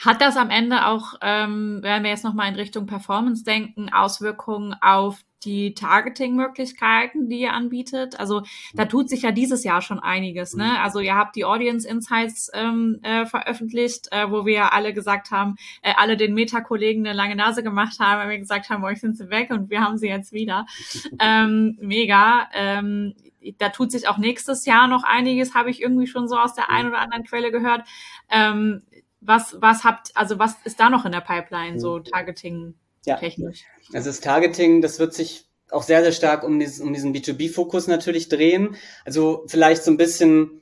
Hat 0.00 0.22
das 0.22 0.36
am 0.36 0.50
Ende 0.50 0.86
auch, 0.86 1.14
ähm, 1.20 1.78
wenn 1.82 2.02
wir 2.02 2.10
jetzt 2.10 2.24
nochmal 2.24 2.48
in 2.48 2.54
Richtung 2.54 2.86
Performance 2.86 3.44
denken, 3.44 3.92
Auswirkungen 3.92 4.74
auf 4.80 5.20
die 5.44 5.74
Targeting-Möglichkeiten, 5.74 7.28
die 7.28 7.40
ihr 7.40 7.52
anbietet? 7.52 8.18
Also 8.18 8.42
da 8.74 8.86
tut 8.86 9.08
sich 9.08 9.22
ja 9.22 9.30
dieses 9.30 9.64
Jahr 9.64 9.82
schon 9.82 9.98
einiges. 9.98 10.54
Ne? 10.54 10.64
Mhm. 10.64 10.76
Also 10.82 11.00
ihr 11.00 11.16
habt 11.16 11.36
die 11.36 11.44
Audience 11.44 11.88
Insights 11.88 12.50
ähm, 12.54 13.00
äh, 13.02 13.26
veröffentlicht, 13.26 14.08
äh, 14.10 14.30
wo 14.30 14.46
wir 14.46 14.72
alle 14.72 14.92
gesagt 14.92 15.30
haben, 15.30 15.56
äh, 15.82 15.92
alle 15.96 16.16
den 16.16 16.34
Meta-Kollegen 16.34 17.06
eine 17.06 17.16
lange 17.16 17.36
Nase 17.36 17.62
gemacht 17.62 17.98
haben, 18.00 18.20
weil 18.20 18.30
wir 18.30 18.38
gesagt 18.38 18.70
haben, 18.70 18.84
euch 18.84 19.00
sind 19.00 19.16
sie 19.16 19.30
weg 19.30 19.50
und 19.50 19.70
wir 19.70 19.80
haben 19.82 19.98
sie 19.98 20.08
jetzt 20.08 20.32
wieder. 20.32 20.66
ähm, 21.18 21.78
mega. 21.80 22.48
Ähm, 22.54 23.14
da 23.58 23.70
tut 23.70 23.90
sich 23.90 24.08
auch 24.08 24.18
nächstes 24.18 24.66
Jahr 24.66 24.86
noch 24.86 25.02
einiges, 25.02 25.54
habe 25.54 25.70
ich 25.70 25.80
irgendwie 25.80 26.06
schon 26.06 26.28
so 26.28 26.36
aus 26.36 26.54
der 26.54 26.70
einen 26.70 26.88
oder 26.88 26.98
anderen 26.98 27.24
Quelle 27.24 27.50
gehört. 27.50 27.88
Ähm, 28.28 28.82
was, 29.20 29.56
was 29.60 29.84
habt, 29.84 30.10
also 30.14 30.38
was 30.38 30.54
ist 30.64 30.80
da 30.80 30.90
noch 30.90 31.04
in 31.04 31.12
der 31.12 31.20
Pipeline, 31.20 31.78
so 31.78 31.98
mhm. 31.98 32.04
Targeting 32.04 32.74
technisch? 33.04 33.60
Ja. 33.88 33.96
Also 33.96 34.10
das 34.10 34.20
Targeting, 34.20 34.82
das 34.82 34.98
wird 34.98 35.14
sich 35.14 35.46
auch 35.70 35.82
sehr, 35.82 36.02
sehr 36.02 36.12
stark 36.12 36.42
um, 36.42 36.58
dieses, 36.58 36.80
um 36.80 36.92
diesen 36.92 37.14
B2B-Fokus 37.14 37.86
natürlich 37.86 38.28
drehen. 38.28 38.76
Also 39.04 39.44
vielleicht 39.46 39.84
so 39.84 39.90
ein 39.90 39.96
bisschen 39.96 40.60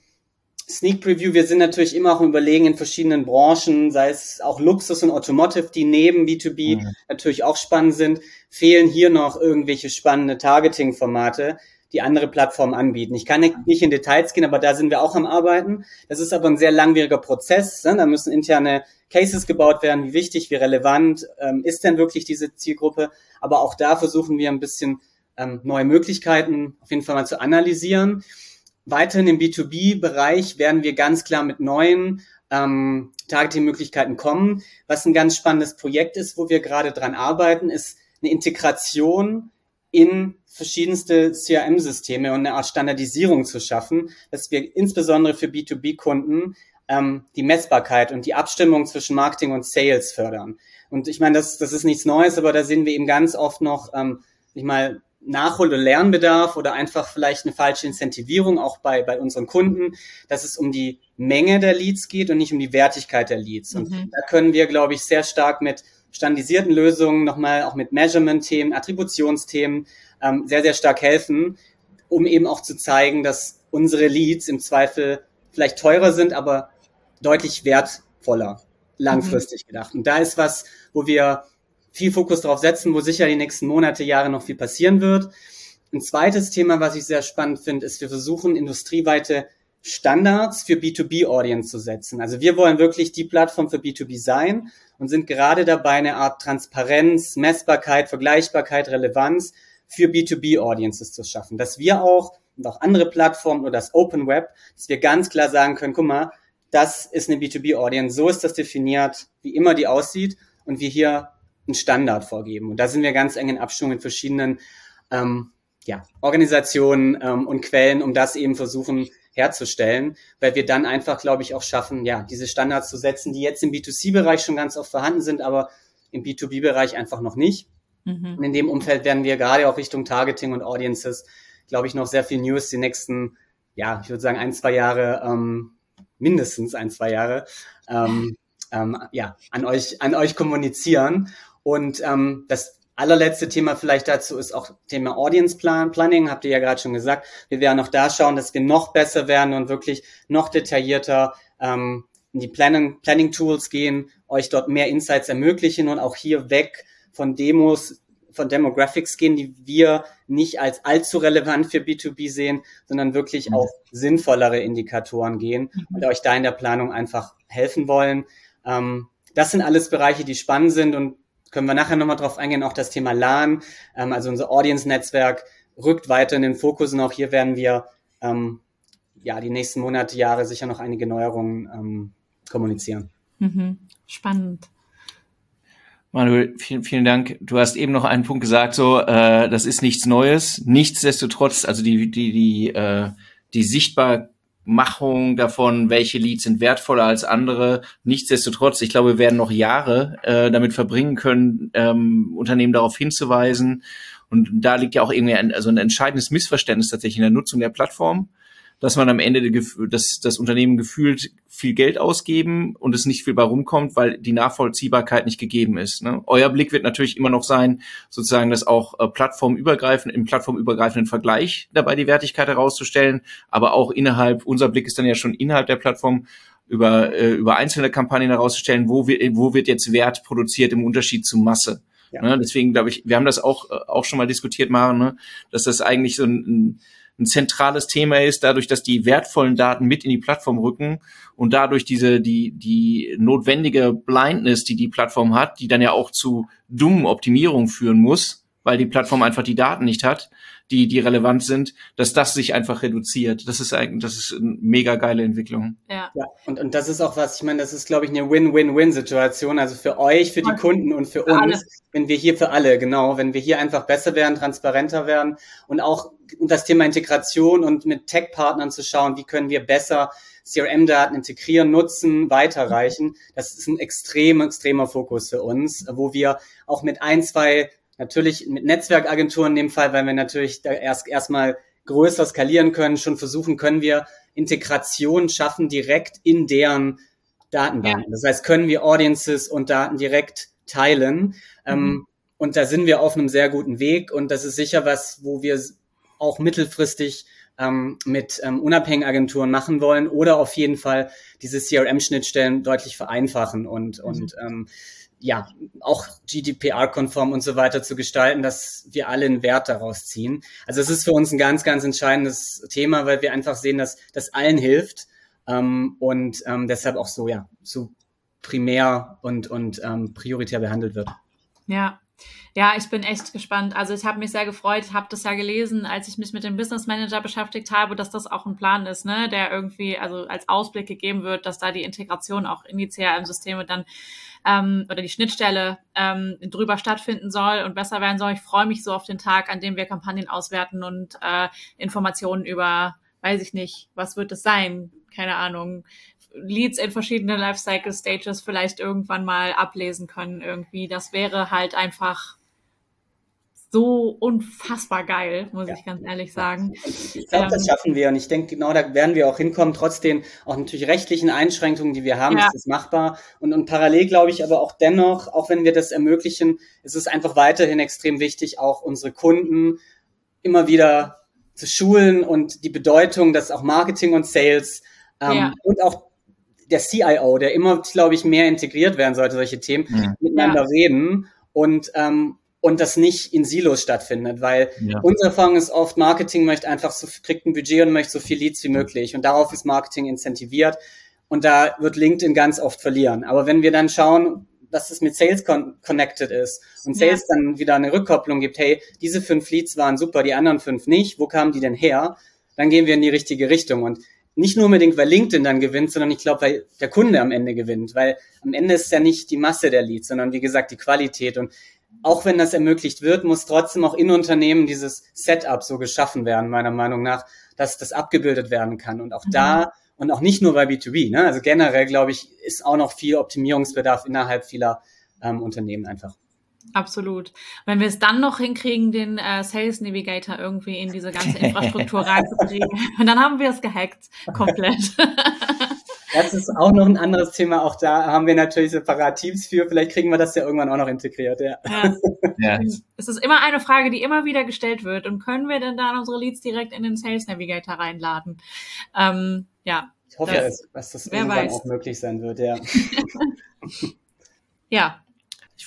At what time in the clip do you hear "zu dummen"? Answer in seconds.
246.11-247.07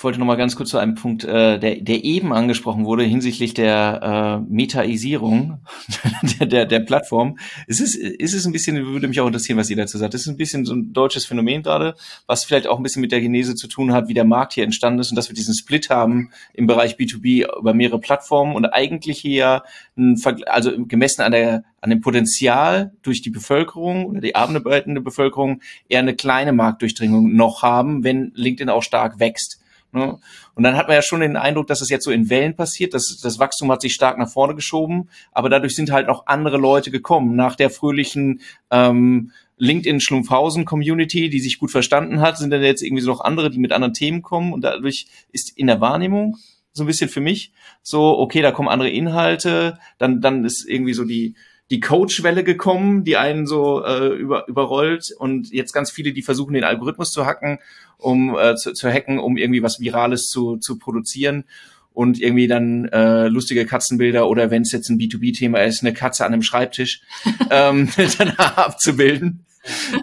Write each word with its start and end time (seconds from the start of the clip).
ich 0.02 0.04
wollte 0.04 0.18
noch 0.18 0.26
mal 0.26 0.36
ganz 0.36 0.56
kurz 0.56 0.72
zu 0.72 0.80
einem 0.80 0.96
Punkt, 0.96 1.26
äh, 1.26 1.60
der, 1.60 1.76
der 1.76 2.04
eben 2.04 2.34
angesprochen 2.34 2.86
wurde 2.86 3.04
hinsichtlich 3.04 3.54
der 3.54 4.42
äh, 4.42 4.52
Metaisierung 4.52 5.60
der, 6.40 6.48
der, 6.48 6.66
der 6.66 6.80
Plattform. 6.80 7.38
Es 7.68 7.80
ist, 7.80 7.94
ist 7.94 8.34
es 8.34 8.48
ein 8.48 8.52
bisschen, 8.52 8.84
würde 8.84 9.08
mich 9.08 9.22
auch 9.22 9.28
interessieren, 9.28 9.60
was 9.60 9.70
ihr 9.70 9.76
dazu 9.76 10.00
sagt. 10.00 10.16
Es 10.16 10.22
ist 10.22 10.28
ein 10.28 10.38
bisschen 10.38 10.66
so 10.66 10.74
ein 10.74 10.92
deutsches 10.92 11.28
Phänomen 11.28 11.62
gerade, 11.62 11.94
was 12.26 12.44
vielleicht 12.44 12.66
auch 12.66 12.78
ein 12.78 12.84
bisschen 12.84 13.02
mit 13.02 13.12
der 13.12 13.22
Genese 13.22 13.54
zu 13.54 13.68
tun 13.68 13.94
hat, 13.94 14.08
wie 14.08 14.16
der 14.16 14.24
Markt 14.24 14.54
hier 14.54 14.64
entstanden 14.64 15.02
ist 15.02 15.12
und 15.12 15.18
dass 15.18 15.30
wir 15.30 15.36
diesen 15.36 15.54
Split 15.54 15.92
haben 15.92 16.32
im 16.56 16.66
Bereich 16.66 16.96
B2B 16.96 17.60
über 17.60 17.76
mehrere 17.76 18.00
Plattformen 18.00 18.56
und 18.56 18.66
eigentlich 18.66 19.20
hier, 19.20 19.62
ein, 19.96 20.20
also 20.48 20.84
gemessen 20.84 21.22
an 21.22 21.32
der 21.32 21.64
an 21.80 21.90
dem 21.90 22.02
Potenzial 22.02 22.94
durch 23.02 23.22
die 23.22 23.32
Bevölkerung 23.32 24.06
oder 24.06 24.22
die 24.22 24.36
arbeitende 24.36 25.02
Bevölkerung 25.02 25.62
eher 25.90 26.00
eine 26.00 26.16
kleine 26.16 26.54
Marktdurchdringung 26.54 27.36
noch 27.36 27.64
haben, 27.64 28.04
wenn 28.04 28.32
LinkedIn 28.36 28.70
auch 28.70 28.84
stark 28.84 29.20
wächst. 29.20 29.61
Ne? 29.94 30.18
Und 30.56 30.64
dann 30.64 30.78
hat 30.78 30.88
man 30.88 30.96
ja 30.96 31.02
schon 31.02 31.22
den 31.22 31.36
Eindruck, 31.36 31.68
dass 31.68 31.82
es 31.82 31.90
jetzt 31.90 32.06
so 32.06 32.12
in 32.12 32.30
Wellen 32.30 32.56
passiert. 32.56 32.94
Das, 32.94 33.20
das 33.22 33.40
Wachstum 33.40 33.72
hat 33.72 33.82
sich 33.82 33.94
stark 33.94 34.18
nach 34.18 34.30
vorne 34.30 34.56
geschoben, 34.56 35.10
aber 35.32 35.50
dadurch 35.50 35.76
sind 35.76 35.92
halt 35.92 36.08
noch 36.08 36.28
andere 36.28 36.58
Leute 36.58 36.92
gekommen. 36.92 37.36
Nach 37.36 37.56
der 37.56 37.70
fröhlichen 37.70 38.42
ähm, 38.70 39.32
LinkedIn-Schlumpfhausen-Community, 39.58 41.30
die 41.30 41.40
sich 41.40 41.60
gut 41.60 41.72
verstanden 41.72 42.22
hat, 42.22 42.38
sind 42.38 42.52
dann 42.52 42.64
jetzt 42.64 42.82
irgendwie 42.82 43.04
so 43.04 43.12
noch 43.12 43.22
andere, 43.22 43.50
die 43.50 43.60
mit 43.60 43.72
anderen 43.72 43.94
Themen 43.94 44.22
kommen. 44.22 44.54
Und 44.54 44.62
dadurch 44.62 45.08
ist 45.32 45.58
in 45.58 45.68
der 45.68 45.82
Wahrnehmung 45.82 46.38
so 46.74 46.84
ein 46.84 46.88
bisschen 46.88 47.10
für 47.10 47.22
mich 47.22 47.52
so, 47.84 48.18
okay, 48.18 48.42
da 48.42 48.52
kommen 48.52 48.70
andere 48.70 48.90
Inhalte, 48.90 49.78
dann, 49.98 50.22
dann 50.22 50.46
ist 50.46 50.68
irgendwie 50.68 50.94
so 50.94 51.04
die, 51.04 51.36
die 51.72 51.80
Coach-Welle 51.80 52.44
gekommen, 52.44 53.06
die 53.06 53.18
einen 53.18 53.48
so 53.48 53.84
äh, 53.84 54.10
über, 54.10 54.48
überrollt 54.48 55.12
und 55.18 55.52
jetzt 55.52 55.72
ganz 55.72 55.90
viele, 55.90 56.12
die 56.12 56.22
versuchen, 56.22 56.54
den 56.54 56.66
Algorithmus 56.66 57.14
zu 57.14 57.26
hacken, 57.26 57.60
um 57.98 58.38
äh, 58.38 58.56
zu, 58.56 58.74
zu 58.74 58.92
hacken, 58.92 59.20
um 59.20 59.38
irgendwie 59.38 59.64
was 59.64 59.80
Virales 59.80 60.30
zu, 60.30 60.58
zu 60.58 60.78
produzieren 60.78 61.46
und 61.94 62.22
irgendwie 62.22 62.48
dann 62.48 62.90
äh, 62.90 63.30
lustige 63.30 63.66
Katzenbilder 63.66 64.28
oder 64.28 64.52
wenn 64.52 64.64
es 64.64 64.74
jetzt 64.74 64.90
ein 64.90 65.00
B2B-Thema 65.00 65.64
ist, 65.64 65.82
eine 65.82 65.94
Katze 65.94 66.26
an 66.26 66.34
einem 66.34 66.44
Schreibtisch 66.44 67.02
ähm, 67.50 67.88
dann 68.18 68.32
abzubilden. 68.32 69.46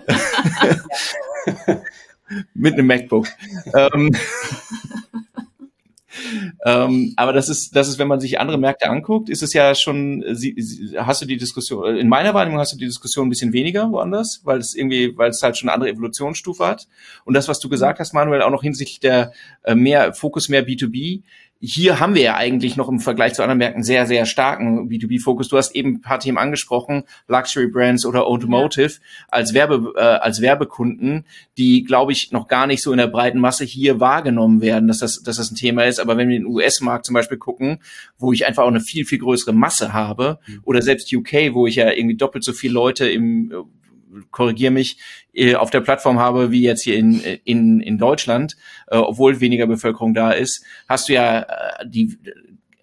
Mit 2.55 2.75
einem 2.75 2.87
MacBook. 2.87 3.27
ähm, 3.75 4.15
ähm, 6.65 7.15
aber 7.17 7.33
das 7.33 7.49
ist, 7.49 7.75
das 7.77 7.89
ist, 7.89 7.99
wenn 7.99 8.09
man 8.09 8.21
sich 8.21 8.41
andere 8.41 8.59
Märkte 8.59 8.89
anguckt, 8.89 9.29
ist 9.29 9.43
es 9.43 9.53
ja 9.53 9.75
schon, 9.75 10.25
sie, 10.33 10.55
sie, 10.59 10.99
hast 10.99 11.23
du 11.23 11.27
die 11.27 11.37
Diskussion, 11.37 11.97
in 11.97 12.09
meiner 12.09 12.35
Wahrnehmung 12.35 12.61
hast 12.61 12.73
du 12.73 12.77
die 12.77 12.87
Diskussion 12.87 13.27
ein 13.27 13.31
bisschen 13.31 13.53
weniger 13.53 13.91
woanders, 13.91 14.41
weil 14.45 14.59
es 14.59 14.75
irgendwie, 14.75 15.17
weil 15.17 15.31
es 15.31 15.43
halt 15.43 15.57
schon 15.57 15.69
eine 15.69 15.75
andere 15.75 15.91
Evolutionsstufe 15.91 16.67
hat. 16.67 16.89
Und 17.25 17.35
das, 17.35 17.49
was 17.49 17.61
du 17.61 17.69
gesagt 17.69 17.99
hast, 18.01 18.15
Manuel, 18.15 18.43
auch 18.43 18.51
noch 18.51 18.63
hinsichtlich 18.63 19.01
der 19.01 19.33
äh, 19.63 19.75
mehr 19.75 20.13
Fokus 20.13 20.49
mehr 20.49 20.67
B2B, 20.67 21.23
hier 21.61 21.99
haben 21.99 22.15
wir 22.15 22.23
ja 22.23 22.37
eigentlich 22.37 22.77
noch 22.77 22.89
im 22.89 23.01
Vergleich 23.01 23.35
zu 23.35 23.43
anderen 23.43 23.59
Märkten 23.59 23.83
sehr, 23.83 24.07
sehr 24.07 24.27
starken 24.27 24.89
B2B-Fokus. 24.89 25.49
Du 25.49 25.57
hast 25.57 25.75
eben 25.75 25.95
ein 25.95 26.01
paar 26.01 26.21
Themen 26.21 26.39
angesprochen, 26.39 27.03
Luxury 27.27 27.67
Brands 27.67 28.07
oder 28.07 28.27
Automotive 28.27 28.95
als 29.29 29.55
Werbe, 29.55 29.93
äh, 29.97 30.01
als 30.01 30.41
Werbekunden, 30.41 31.25
die, 31.57 31.83
glaube 31.83 32.13
ich, 32.13 32.31
noch 32.31 32.47
gar 32.47 32.69
nicht 32.69 32.83
so 32.83 32.93
in 32.93 32.99
der 32.99 33.09
breiten 33.09 33.41
Masse 33.41 33.65
hier 33.65 33.99
wahrgenommen 33.99 34.61
werden, 34.61 34.87
dass 34.87 34.99
das, 34.99 35.23
dass 35.23 35.39
das 35.39 35.51
ein 35.51 35.57
Thema 35.57 35.85
ist. 35.85 35.99
Aber 35.99 36.17
wenn 36.17 36.29
wir 36.29 36.39
den 36.39 36.47
US-Markt 36.47 37.07
zum 37.07 37.15
Beispiel 37.15 37.39
gucken, 37.39 37.81
wo 38.19 38.33
ich 38.33 38.47
einfach 38.47 38.63
auch 38.63 38.69
eine 38.69 38.81
viel, 38.81 39.05
viel 39.05 39.19
größere 39.19 39.53
Masse 39.53 39.93
habe, 39.93 40.39
mhm. 40.47 40.61
oder 40.65 40.81
selbst 40.81 41.13
UK, 41.13 41.55
wo 41.55 41.67
ich 41.67 41.75
ja 41.75 41.91
irgendwie 41.91 42.17
doppelt 42.17 42.45
so 42.45 42.53
viele 42.53 42.75
Leute 42.75 43.09
im 43.09 43.53
korrigier 44.31 44.71
mich, 44.71 44.99
äh, 45.33 45.55
auf 45.55 45.71
der 45.71 45.81
Plattform 45.81 46.19
habe, 46.19 46.51
wie 46.51 46.63
jetzt 46.63 46.83
hier 46.83 46.97
in, 46.97 47.21
in, 47.21 47.81
in 47.81 47.99
Deutschland, 47.99 48.57
äh, 48.89 48.97
obwohl 48.97 49.41
weniger 49.41 49.67
Bevölkerung 49.67 50.15
da 50.15 50.31
ist, 50.31 50.65
hast 50.89 51.09
du 51.09 51.15
ja 51.15 51.41
äh, 51.41 51.89
die 51.89 52.19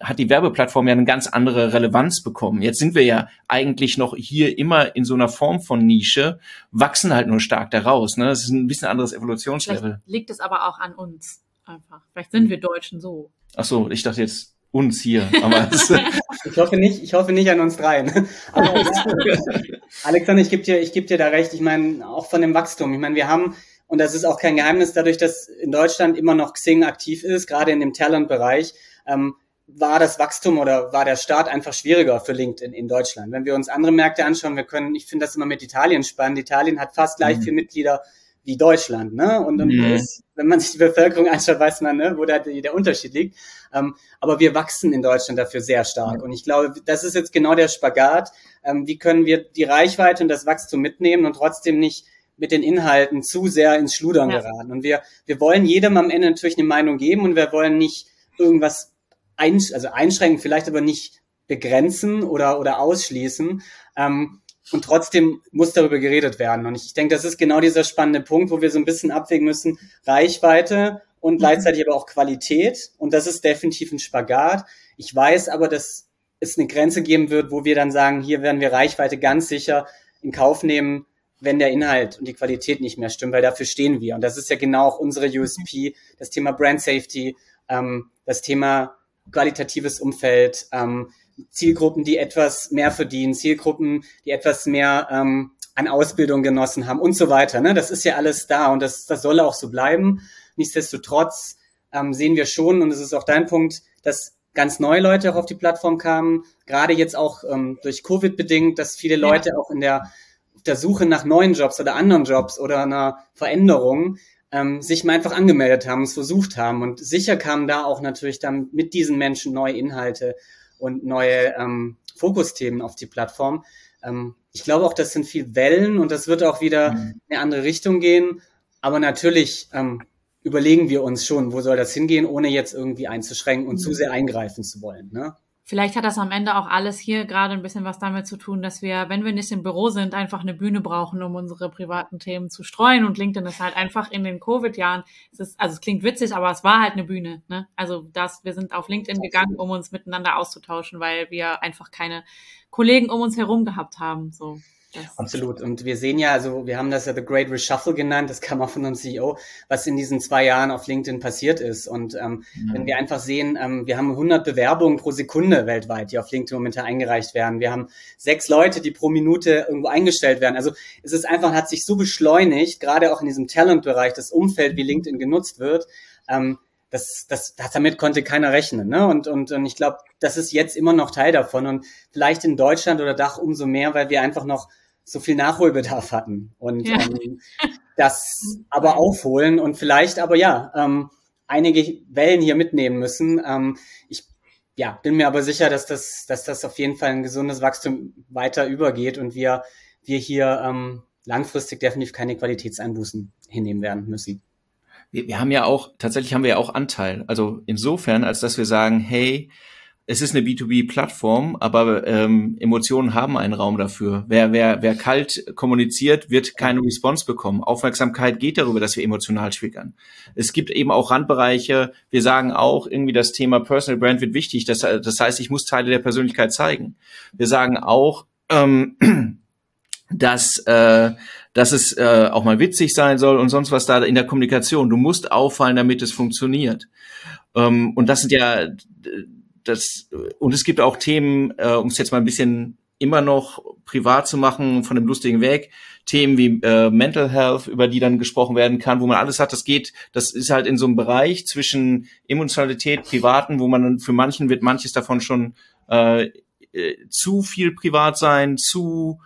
hat 0.00 0.18
die 0.18 0.28
Werbeplattform 0.28 0.88
ja 0.88 0.92
eine 0.92 1.04
ganz 1.04 1.26
andere 1.26 1.72
Relevanz 1.72 2.22
bekommen. 2.22 2.62
Jetzt 2.62 2.78
sind 2.78 2.94
wir 2.94 3.04
ja 3.04 3.28
eigentlich 3.48 3.96
noch 3.96 4.14
hier 4.14 4.58
immer 4.58 4.94
in 4.94 5.04
so 5.04 5.14
einer 5.14 5.28
Form 5.28 5.60
von 5.62 5.84
Nische, 5.84 6.38
wachsen 6.70 7.14
halt 7.14 7.28
nur 7.28 7.40
stark 7.40 7.70
daraus. 7.70 8.16
Ne? 8.16 8.26
Das 8.26 8.42
ist 8.42 8.50
ein 8.50 8.66
bisschen 8.66 8.88
anderes 8.88 9.12
Evolutionslevel. 9.12 9.80
Vielleicht 9.80 10.08
liegt 10.08 10.30
es 10.30 10.40
aber 10.40 10.68
auch 10.68 10.78
an 10.78 10.94
uns 10.94 11.42
einfach. 11.64 12.02
Vielleicht 12.12 12.30
sind 12.30 12.50
wir 12.50 12.60
Deutschen 12.60 13.00
so. 13.00 13.30
Ach 13.56 13.64
so, 13.64 13.90
ich 13.90 14.02
dachte 14.02 14.20
jetzt 14.20 14.55
uns 14.76 15.00
hier. 15.00 15.28
Aber 15.42 15.70
ich 16.44 16.56
hoffe 16.56 16.76
nicht, 16.76 17.02
ich 17.02 17.14
hoffe 17.14 17.32
nicht 17.32 17.50
an 17.50 17.60
uns 17.60 17.76
dreien. 17.76 18.28
Aber, 18.52 18.84
Alexander, 20.04 20.42
ich 20.42 20.50
gebe 20.50 20.62
dir, 20.62 20.80
ich 20.80 20.92
gebe 20.92 21.06
dir 21.06 21.18
da 21.18 21.28
recht. 21.28 21.54
Ich 21.54 21.60
meine, 21.60 22.06
auch 22.06 22.28
von 22.28 22.40
dem 22.40 22.54
Wachstum. 22.54 22.92
Ich 22.92 22.98
meine, 22.98 23.14
wir 23.14 23.28
haben, 23.28 23.56
und 23.86 23.98
das 23.98 24.14
ist 24.14 24.24
auch 24.24 24.38
kein 24.38 24.56
Geheimnis, 24.56 24.92
dadurch, 24.92 25.16
dass 25.16 25.48
in 25.48 25.72
Deutschland 25.72 26.18
immer 26.18 26.34
noch 26.34 26.52
Xing 26.52 26.84
aktiv 26.84 27.24
ist, 27.24 27.46
gerade 27.46 27.72
in 27.72 27.80
dem 27.80 27.92
Talent-Bereich, 27.92 28.74
ähm, 29.06 29.36
war 29.66 29.98
das 29.98 30.18
Wachstum 30.18 30.58
oder 30.58 30.92
war 30.92 31.04
der 31.04 31.16
Start 31.16 31.48
einfach 31.48 31.72
schwieriger 31.72 32.20
für 32.20 32.32
LinkedIn 32.32 32.72
in 32.72 32.86
Deutschland. 32.86 33.32
Wenn 33.32 33.44
wir 33.44 33.54
uns 33.54 33.68
andere 33.68 33.90
Märkte 33.90 34.24
anschauen, 34.24 34.56
wir 34.56 34.64
können, 34.64 34.94
ich 34.94 35.06
finde 35.06 35.24
das 35.24 35.34
immer 35.34 35.46
mit 35.46 35.62
Italien 35.62 36.04
spannend. 36.04 36.38
Italien 36.38 36.78
hat 36.78 36.94
fast 36.94 37.18
gleich 37.18 37.38
mhm. 37.38 37.42
viele 37.42 37.56
Mitglieder 37.56 38.02
wie 38.46 38.56
Deutschland, 38.56 39.14
ne? 39.14 39.44
Und, 39.44 39.60
und 39.60 39.68
mhm. 39.68 39.94
ist, 39.94 40.22
wenn 40.36 40.46
man 40.46 40.60
sich 40.60 40.72
die 40.72 40.78
Bevölkerung 40.78 41.28
anschaut, 41.28 41.58
weiß 41.58 41.80
man, 41.80 41.96
ne, 41.96 42.14
wo 42.16 42.24
da 42.24 42.38
die, 42.38 42.62
der 42.62 42.74
Unterschied 42.74 43.12
liegt. 43.12 43.36
Ähm, 43.74 43.96
aber 44.20 44.38
wir 44.38 44.54
wachsen 44.54 44.92
in 44.92 45.02
Deutschland 45.02 45.38
dafür 45.38 45.60
sehr 45.60 45.84
stark. 45.84 46.18
Mhm. 46.18 46.22
Und 46.22 46.32
ich 46.32 46.44
glaube, 46.44 46.72
das 46.84 47.02
ist 47.02 47.14
jetzt 47.14 47.32
genau 47.32 47.56
der 47.56 47.68
Spagat. 47.68 48.30
Ähm, 48.64 48.86
wie 48.86 48.98
können 48.98 49.26
wir 49.26 49.44
die 49.44 49.64
Reichweite 49.64 50.22
und 50.22 50.28
das 50.28 50.46
Wachstum 50.46 50.80
mitnehmen 50.80 51.26
und 51.26 51.34
trotzdem 51.34 51.80
nicht 51.80 52.06
mit 52.36 52.52
den 52.52 52.62
Inhalten 52.62 53.22
zu 53.22 53.48
sehr 53.48 53.78
ins 53.78 53.94
Schludern 53.94 54.30
ja. 54.30 54.40
geraten. 54.40 54.70
Und 54.70 54.82
wir, 54.82 55.02
wir 55.24 55.40
wollen 55.40 55.64
jedem 55.64 55.96
am 55.96 56.10
Ende 56.10 56.30
natürlich 56.30 56.58
eine 56.58 56.66
Meinung 56.66 56.98
geben 56.98 57.22
und 57.22 57.34
wir 57.34 57.50
wollen 57.50 57.78
nicht 57.78 58.06
irgendwas 58.38 58.92
einsch 59.36 59.72
also 59.72 59.88
einschränken, 59.88 60.38
vielleicht 60.38 60.68
aber 60.68 60.80
nicht 60.80 61.22
begrenzen 61.48 62.22
oder, 62.22 62.60
oder 62.60 62.78
ausschließen. 62.78 63.62
Ähm, 63.96 64.40
und 64.72 64.84
trotzdem 64.84 65.42
muss 65.52 65.72
darüber 65.72 65.98
geredet 65.98 66.38
werden. 66.38 66.66
Und 66.66 66.74
ich 66.74 66.94
denke, 66.94 67.14
das 67.14 67.24
ist 67.24 67.38
genau 67.38 67.60
dieser 67.60 67.84
spannende 67.84 68.20
Punkt, 68.20 68.50
wo 68.50 68.60
wir 68.60 68.70
so 68.70 68.78
ein 68.78 68.84
bisschen 68.84 69.10
abwägen 69.10 69.44
müssen, 69.44 69.78
Reichweite 70.06 71.02
und 71.20 71.34
mhm. 71.34 71.38
gleichzeitig 71.38 71.86
aber 71.86 71.96
auch 71.96 72.06
Qualität. 72.06 72.90
Und 72.98 73.12
das 73.12 73.26
ist 73.26 73.44
definitiv 73.44 73.92
ein 73.92 73.98
Spagat. 73.98 74.64
Ich 74.96 75.14
weiß 75.14 75.48
aber, 75.48 75.68
dass 75.68 76.08
es 76.40 76.58
eine 76.58 76.66
Grenze 76.66 77.02
geben 77.02 77.30
wird, 77.30 77.50
wo 77.50 77.64
wir 77.64 77.74
dann 77.74 77.92
sagen, 77.92 78.22
hier 78.22 78.42
werden 78.42 78.60
wir 78.60 78.72
Reichweite 78.72 79.18
ganz 79.18 79.48
sicher 79.48 79.86
in 80.20 80.32
Kauf 80.32 80.62
nehmen, 80.62 81.06
wenn 81.40 81.58
der 81.58 81.70
Inhalt 81.70 82.18
und 82.18 82.26
die 82.26 82.34
Qualität 82.34 82.80
nicht 82.80 82.98
mehr 82.98 83.10
stimmen, 83.10 83.32
weil 83.32 83.42
dafür 83.42 83.66
stehen 83.66 84.00
wir. 84.00 84.14
Und 84.14 84.22
das 84.22 84.36
ist 84.36 84.50
ja 84.50 84.56
genau 84.56 84.86
auch 84.86 84.98
unsere 84.98 85.26
USP, 85.28 85.94
das 86.18 86.30
Thema 86.30 86.52
Brand 86.52 86.80
Safety, 86.80 87.36
ähm, 87.68 88.10
das 88.24 88.42
Thema 88.42 88.96
qualitatives 89.30 90.00
Umfeld, 90.00 90.66
ähm, 90.72 91.10
Zielgruppen, 91.50 92.04
die 92.04 92.16
etwas 92.16 92.70
mehr 92.70 92.90
verdienen, 92.90 93.34
Zielgruppen, 93.34 94.04
die 94.24 94.30
etwas 94.30 94.66
mehr 94.66 95.08
ähm, 95.10 95.52
an 95.74 95.88
Ausbildung 95.88 96.42
genossen 96.42 96.86
haben 96.86 97.00
und 97.00 97.14
so 97.14 97.28
weiter. 97.28 97.60
Ne? 97.60 97.74
Das 97.74 97.90
ist 97.90 98.04
ja 98.04 98.16
alles 98.16 98.46
da 98.46 98.72
und 98.72 98.80
das, 98.80 99.06
das 99.06 99.22
soll 99.22 99.40
auch 99.40 99.54
so 99.54 99.70
bleiben. 99.70 100.22
Nichtsdestotrotz 100.56 101.58
ähm, 101.92 102.14
sehen 102.14 102.36
wir 102.36 102.46
schon, 102.46 102.82
und 102.82 102.90
es 102.90 103.00
ist 103.00 103.12
auch 103.12 103.24
dein 103.24 103.46
Punkt, 103.46 103.82
dass 104.02 104.34
ganz 104.54 104.80
neue 104.80 105.00
Leute 105.00 105.30
auch 105.30 105.36
auf 105.36 105.46
die 105.46 105.54
Plattform 105.54 105.98
kamen, 105.98 106.44
gerade 106.64 106.94
jetzt 106.94 107.14
auch 107.14 107.44
ähm, 107.44 107.78
durch 107.82 108.02
Covid 108.02 108.36
bedingt, 108.36 108.78
dass 108.78 108.96
viele 108.96 109.16
Leute 109.16 109.50
ja. 109.50 109.56
auch 109.56 109.70
in 109.70 109.80
der, 109.80 110.10
der 110.64 110.76
Suche 110.76 111.04
nach 111.04 111.24
neuen 111.24 111.52
Jobs 111.52 111.78
oder 111.78 111.94
anderen 111.94 112.24
Jobs 112.24 112.58
oder 112.58 112.82
einer 112.82 113.18
Veränderung 113.34 114.16
ähm, 114.50 114.80
sich 114.80 115.04
mal 115.04 115.12
einfach 115.12 115.36
angemeldet 115.36 115.86
haben, 115.86 116.02
es 116.02 116.14
versucht 116.14 116.56
haben. 116.56 116.82
Und 116.82 116.98
sicher 116.98 117.36
kamen 117.36 117.68
da 117.68 117.84
auch 117.84 118.00
natürlich 118.00 118.38
dann 118.38 118.68
mit 118.72 118.94
diesen 118.94 119.18
Menschen 119.18 119.52
neue 119.52 119.76
Inhalte 119.76 120.36
und 120.78 121.04
neue 121.04 121.54
ähm, 121.56 121.96
Fokusthemen 122.14 122.82
auf 122.82 122.96
die 122.96 123.06
Plattform. 123.06 123.64
Ähm, 124.02 124.34
ich 124.52 124.64
glaube 124.64 124.84
auch, 124.86 124.94
das 124.94 125.12
sind 125.12 125.26
viel 125.26 125.54
Wellen 125.54 125.98
und 125.98 126.10
das 126.10 126.28
wird 126.28 126.42
auch 126.42 126.60
wieder 126.60 126.92
mhm. 126.92 127.20
in 127.28 127.36
eine 127.36 127.40
andere 127.40 127.62
Richtung 127.62 128.00
gehen. 128.00 128.40
Aber 128.80 129.00
natürlich 129.00 129.68
ähm, 129.72 130.02
überlegen 130.42 130.88
wir 130.88 131.02
uns 131.02 131.26
schon, 131.26 131.52
wo 131.52 131.60
soll 131.60 131.76
das 131.76 131.92
hingehen, 131.92 132.24
ohne 132.24 132.48
jetzt 132.48 132.72
irgendwie 132.72 133.08
einzuschränken 133.08 133.68
und 133.68 133.74
mhm. 133.76 133.80
zu 133.80 133.92
sehr 133.92 134.12
eingreifen 134.12 134.64
zu 134.64 134.80
wollen. 134.80 135.10
Ne? 135.12 135.36
Vielleicht 135.68 135.96
hat 135.96 136.04
das 136.04 136.16
am 136.16 136.30
Ende 136.30 136.54
auch 136.54 136.68
alles 136.68 136.96
hier 136.96 137.24
gerade 137.24 137.52
ein 137.52 137.60
bisschen 137.60 137.82
was 137.82 137.98
damit 137.98 138.28
zu 138.28 138.36
tun, 138.36 138.62
dass 138.62 138.82
wir, 138.82 139.08
wenn 139.08 139.24
wir 139.24 139.32
nicht 139.32 139.50
im 139.50 139.64
Büro 139.64 139.88
sind, 139.88 140.14
einfach 140.14 140.42
eine 140.42 140.54
Bühne 140.54 140.80
brauchen, 140.80 141.20
um 141.24 141.34
unsere 141.34 141.68
privaten 141.68 142.20
Themen 142.20 142.50
zu 142.50 142.62
streuen. 142.62 143.04
Und 143.04 143.18
LinkedIn 143.18 143.48
ist 143.48 143.58
halt 143.58 143.76
einfach 143.76 144.12
in 144.12 144.22
den 144.22 144.38
Covid-Jahren, 144.38 145.02
es 145.32 145.40
ist, 145.40 145.58
also 145.58 145.72
es 145.72 145.80
klingt 145.80 146.04
witzig, 146.04 146.36
aber 146.36 146.52
es 146.52 146.62
war 146.62 146.80
halt 146.80 146.92
eine 146.92 147.02
Bühne. 147.02 147.42
Ne? 147.48 147.66
Also 147.74 148.06
das, 148.12 148.44
wir 148.44 148.54
sind 148.54 148.72
auf 148.72 148.88
LinkedIn 148.88 149.20
gegangen, 149.20 149.56
um 149.56 149.70
uns 149.70 149.90
miteinander 149.90 150.36
auszutauschen, 150.36 151.00
weil 151.00 151.32
wir 151.32 151.64
einfach 151.64 151.90
keine 151.90 152.22
Kollegen 152.70 153.10
um 153.10 153.20
uns 153.20 153.36
herum 153.36 153.64
gehabt 153.64 153.98
haben. 153.98 154.30
So. 154.30 154.60
Absolut. 155.16 155.60
Und 155.60 155.84
wir 155.84 155.96
sehen 155.96 156.18
ja, 156.18 156.32
also 156.32 156.66
wir 156.66 156.78
haben 156.78 156.90
das 156.90 157.06
ja 157.06 157.14
The 157.14 157.24
Great 157.24 157.50
Reshuffle 157.50 157.94
genannt, 157.94 158.30
das 158.30 158.40
kam 158.40 158.62
auch 158.62 158.70
von 158.70 158.84
unserem 158.84 159.14
CEO, 159.14 159.38
was 159.68 159.86
in 159.86 159.96
diesen 159.96 160.20
zwei 160.20 160.44
Jahren 160.44 160.70
auf 160.70 160.86
LinkedIn 160.86 161.20
passiert 161.20 161.60
ist. 161.60 161.88
Und 161.88 162.14
ähm, 162.14 162.44
mhm. 162.54 162.72
wenn 162.72 162.86
wir 162.86 162.96
einfach 162.96 163.18
sehen, 163.18 163.58
ähm, 163.60 163.86
wir 163.86 163.96
haben 163.96 164.10
100 164.10 164.44
Bewerbungen 164.44 164.98
pro 164.98 165.10
Sekunde 165.10 165.66
weltweit, 165.66 166.12
die 166.12 166.18
auf 166.18 166.30
LinkedIn 166.30 166.58
momentan 166.58 166.86
eingereicht 166.86 167.34
werden. 167.34 167.60
Wir 167.60 167.72
haben 167.72 167.88
sechs 168.16 168.48
Leute, 168.48 168.80
die 168.80 168.90
pro 168.90 169.08
Minute 169.08 169.66
irgendwo 169.68 169.88
eingestellt 169.88 170.40
werden. 170.40 170.56
Also 170.56 170.72
es 171.02 171.12
ist 171.12 171.26
einfach, 171.26 171.52
hat 171.52 171.68
sich 171.68 171.84
so 171.84 171.96
beschleunigt, 171.96 172.80
gerade 172.80 173.12
auch 173.12 173.20
in 173.20 173.26
diesem 173.26 173.48
Talent-Bereich, 173.48 174.12
das 174.12 174.30
Umfeld, 174.30 174.76
wie 174.76 174.82
LinkedIn 174.82 175.18
genutzt 175.18 175.58
wird. 175.58 175.86
Ähm, 176.28 176.58
das, 176.90 177.26
das, 177.28 177.54
das, 177.56 177.72
damit 177.72 177.98
konnte 177.98 178.22
keiner 178.22 178.52
rechnen. 178.52 178.88
Ne? 178.88 179.06
Und, 179.06 179.26
und, 179.26 179.50
und 179.52 179.66
ich 179.66 179.76
glaube, 179.76 179.98
das 180.20 180.36
ist 180.36 180.52
jetzt 180.52 180.76
immer 180.76 180.92
noch 180.92 181.10
Teil 181.10 181.32
davon. 181.32 181.66
Und 181.66 181.86
vielleicht 182.12 182.44
in 182.44 182.56
Deutschland 182.56 183.00
oder 183.00 183.14
Dach 183.14 183.38
umso 183.38 183.66
mehr, 183.66 183.94
weil 183.94 184.08
wir 184.08 184.22
einfach 184.22 184.44
noch 184.44 184.68
so 185.06 185.20
viel 185.20 185.36
Nachholbedarf 185.36 186.10
hatten 186.10 186.54
und 186.58 186.86
ja. 186.86 187.00
ähm, 187.00 187.40
das 187.96 188.58
aber 188.68 188.96
aufholen 188.96 189.58
und 189.60 189.76
vielleicht 189.76 190.18
aber 190.18 190.36
ja 190.36 190.72
ähm, 190.74 191.10
einige 191.46 192.00
Wellen 192.10 192.42
hier 192.42 192.56
mitnehmen 192.56 192.98
müssen. 192.98 193.40
Ähm, 193.46 193.78
ich 194.08 194.24
ja, 194.74 194.98
bin 195.02 195.16
mir 195.16 195.28
aber 195.28 195.42
sicher, 195.42 195.70
dass 195.70 195.86
das, 195.86 196.26
dass 196.26 196.44
das 196.44 196.64
auf 196.64 196.78
jeden 196.78 196.96
Fall 196.96 197.10
ein 197.10 197.22
gesundes 197.22 197.60
Wachstum 197.62 198.12
weiter 198.28 198.66
übergeht 198.66 199.16
und 199.16 199.34
wir, 199.34 199.62
wir 200.04 200.18
hier 200.18 200.60
ähm, 200.62 201.02
langfristig 201.24 201.80
definitiv 201.80 202.12
keine 202.12 202.36
Qualitätseinbußen 202.36 203.32
hinnehmen 203.48 203.82
werden 203.82 204.08
müssen. 204.08 204.42
Wir, 205.12 205.28
wir 205.28 205.38
haben 205.40 205.52
ja 205.52 205.64
auch, 205.64 205.92
tatsächlich 205.98 206.34
haben 206.34 206.42
wir 206.42 206.50
ja 206.50 206.56
auch 206.56 206.74
Anteil. 206.74 207.24
Also 207.28 207.62
insofern, 207.66 208.24
als 208.24 208.40
dass 208.40 208.58
wir 208.58 208.66
sagen, 208.66 208.98
hey, 208.98 209.50
es 210.08 210.20
ist 210.20 210.36
eine 210.36 210.46
B2B-Plattform, 210.46 211.56
aber 211.58 212.06
ähm, 212.06 212.56
Emotionen 212.60 213.12
haben 213.12 213.36
einen 213.36 213.54
Raum 213.54 213.76
dafür. 213.76 214.24
Wer, 214.28 214.52
wer, 214.52 214.80
wer 214.80 214.94
kalt 214.94 215.44
kommuniziert, 215.56 216.30
wird 216.30 216.56
keine 216.56 216.80
Response 216.80 217.26
bekommen. 217.26 217.64
Aufmerksamkeit 217.64 218.38
geht 218.38 218.56
darüber, 218.56 218.78
dass 218.78 218.96
wir 218.96 219.02
emotional 219.02 219.50
triggern. 219.50 219.94
Es 220.36 220.52
gibt 220.52 220.70
eben 220.70 220.92
auch 220.92 221.10
Randbereiche. 221.10 221.92
Wir 222.10 222.22
sagen 222.22 222.52
auch 222.52 222.86
irgendwie, 222.86 223.12
das 223.12 223.32
Thema 223.32 223.58
Personal 223.58 223.98
Brand 223.98 224.20
wird 224.20 224.32
wichtig. 224.32 224.64
Das, 224.64 224.78
das 224.78 225.18
heißt, 225.18 225.40
ich 225.40 225.50
muss 225.50 225.64
Teile 225.64 225.90
der 225.90 225.98
Persönlichkeit 225.98 226.52
zeigen. 226.52 226.94
Wir 227.32 227.48
sagen 227.48 227.76
auch, 227.76 228.26
ähm, 228.48 228.96
dass, 230.10 230.58
äh, 230.66 231.10
dass 231.52 231.72
es 231.72 231.96
äh, 231.96 232.28
auch 232.30 232.44
mal 232.44 232.60
witzig 232.60 232.94
sein 232.94 233.18
soll 233.18 233.38
und 233.38 233.48
sonst 233.48 233.72
was 233.72 233.86
da 233.86 234.04
in 234.04 234.14
der 234.14 234.26
Kommunikation. 234.26 234.88
Du 234.88 234.96
musst 234.96 235.32
auffallen, 235.32 235.74
damit 235.74 236.00
es 236.00 236.12
funktioniert. 236.12 236.86
Ähm, 237.56 237.92
und 237.96 238.08
das 238.08 238.20
sind 238.20 238.30
ja 238.30 238.68
das, 239.68 240.08
und 240.38 240.54
es 240.54 240.64
gibt 240.64 240.80
auch 240.80 240.96
Themen, 240.96 241.52
äh, 241.58 241.72
um 241.72 241.88
es 241.88 241.98
jetzt 241.98 242.12
mal 242.12 242.18
ein 242.18 242.24
bisschen 242.24 242.78
immer 242.98 243.20
noch 243.20 243.62
privat 243.84 244.26
zu 244.26 244.36
machen, 244.36 244.84
von 244.84 244.96
dem 244.96 245.06
lustigen 245.06 245.40
Weg, 245.40 245.70
Themen 246.06 246.38
wie 246.38 246.60
äh, 246.62 246.90
Mental 246.90 247.30
Health, 247.30 247.66
über 247.66 247.88
die 247.88 248.00
dann 248.00 248.18
gesprochen 248.18 248.56
werden 248.56 248.78
kann, 248.78 249.00
wo 249.00 249.06
man 249.06 249.18
alles 249.18 249.38
hat, 249.38 249.52
das 249.52 249.64
geht, 249.64 249.92
das 250.12 250.32
ist 250.32 250.50
halt 250.50 250.66
in 250.66 250.78
so 250.78 250.86
einem 250.86 250.96
Bereich 250.96 251.46
zwischen 251.46 252.08
Emotionalität, 252.26 253.02
Privaten, 253.04 253.58
wo 253.58 253.68
man 253.68 253.82
dann 253.82 253.98
für 253.98 254.12
manchen 254.12 254.48
wird 254.48 254.62
manches 254.62 254.92
davon 254.92 255.20
schon 255.20 255.54
äh, 255.90 256.30
äh, 256.72 256.96
zu 257.10 257.42
viel 257.42 257.74
privat 257.74 258.16
sein, 258.16 258.56
zu 258.56 259.20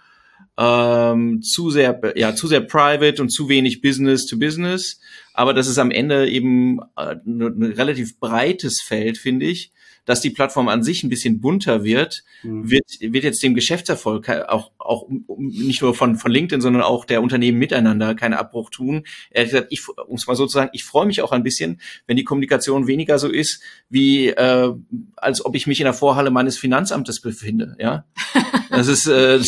ähm, 0.57 1.43
zu 1.43 1.71
sehr 1.71 2.01
ja 2.17 2.35
zu 2.35 2.47
sehr 2.47 2.61
private 2.61 3.23
und 3.23 3.31
zu 3.31 3.49
wenig 3.49 3.83
Business 3.83 4.27
to 4.27 4.39
Business, 4.39 5.01
aber 5.33 5.55
das 5.55 5.69
ist 5.69 5.79
am 5.79 5.91
Ende 5.91 6.29
eben 6.29 6.81
äh, 6.97 7.17
ein 7.25 7.63
relativ 7.77 8.19
breites 8.19 8.81
Feld, 8.83 9.17
finde 9.17 9.47
ich 9.47 9.71
dass 10.11 10.21
die 10.21 10.31
Plattform 10.31 10.67
an 10.67 10.83
sich 10.83 11.05
ein 11.05 11.09
bisschen 11.09 11.41
bunter 11.41 11.85
wird, 11.85 12.25
mhm. 12.43 12.69
wird, 12.69 12.85
wird 13.01 13.23
jetzt 13.23 13.41
dem 13.45 13.55
Geschäftserfolg 13.55 14.29
auch, 14.49 14.73
auch 14.77 15.07
nicht 15.39 15.83
nur 15.83 15.95
von, 15.95 16.17
von 16.17 16.33
LinkedIn, 16.33 16.61
sondern 16.61 16.83
auch 16.83 17.05
der 17.05 17.23
Unternehmen 17.23 17.59
miteinander 17.59 18.17
keinen 18.17 18.35
Abbruch 18.35 18.71
tun. 18.71 19.05
Er 19.31 19.43
hat 19.45 19.51
gesagt, 19.51 19.67
ich, 19.71 19.89
um 19.89 20.17
es 20.17 20.27
mal 20.27 20.35
so 20.35 20.47
zu 20.47 20.55
sagen, 20.55 20.71
ich 20.73 20.83
freue 20.83 21.07
mich 21.07 21.23
auch 21.23 21.31
ein 21.31 21.45
bisschen, 21.45 21.81
wenn 22.09 22.17
die 22.17 22.25
Kommunikation 22.25 22.89
weniger 22.89 23.21
so 23.21 23.29
ist, 23.29 23.63
wie 23.89 24.31
äh, 24.31 24.75
als 25.15 25.45
ob 25.45 25.55
ich 25.55 25.69
mich 25.69 25.79
in 25.79 25.85
der 25.85 25.95
Vorhalle 25.95 26.33
meines 26.33 26.59
Finanzamtes 26.59 27.21
befinde. 27.21 27.77
Ja, 27.79 28.05
das 28.71 28.89
ist 28.89 29.07
äh, 29.07 29.39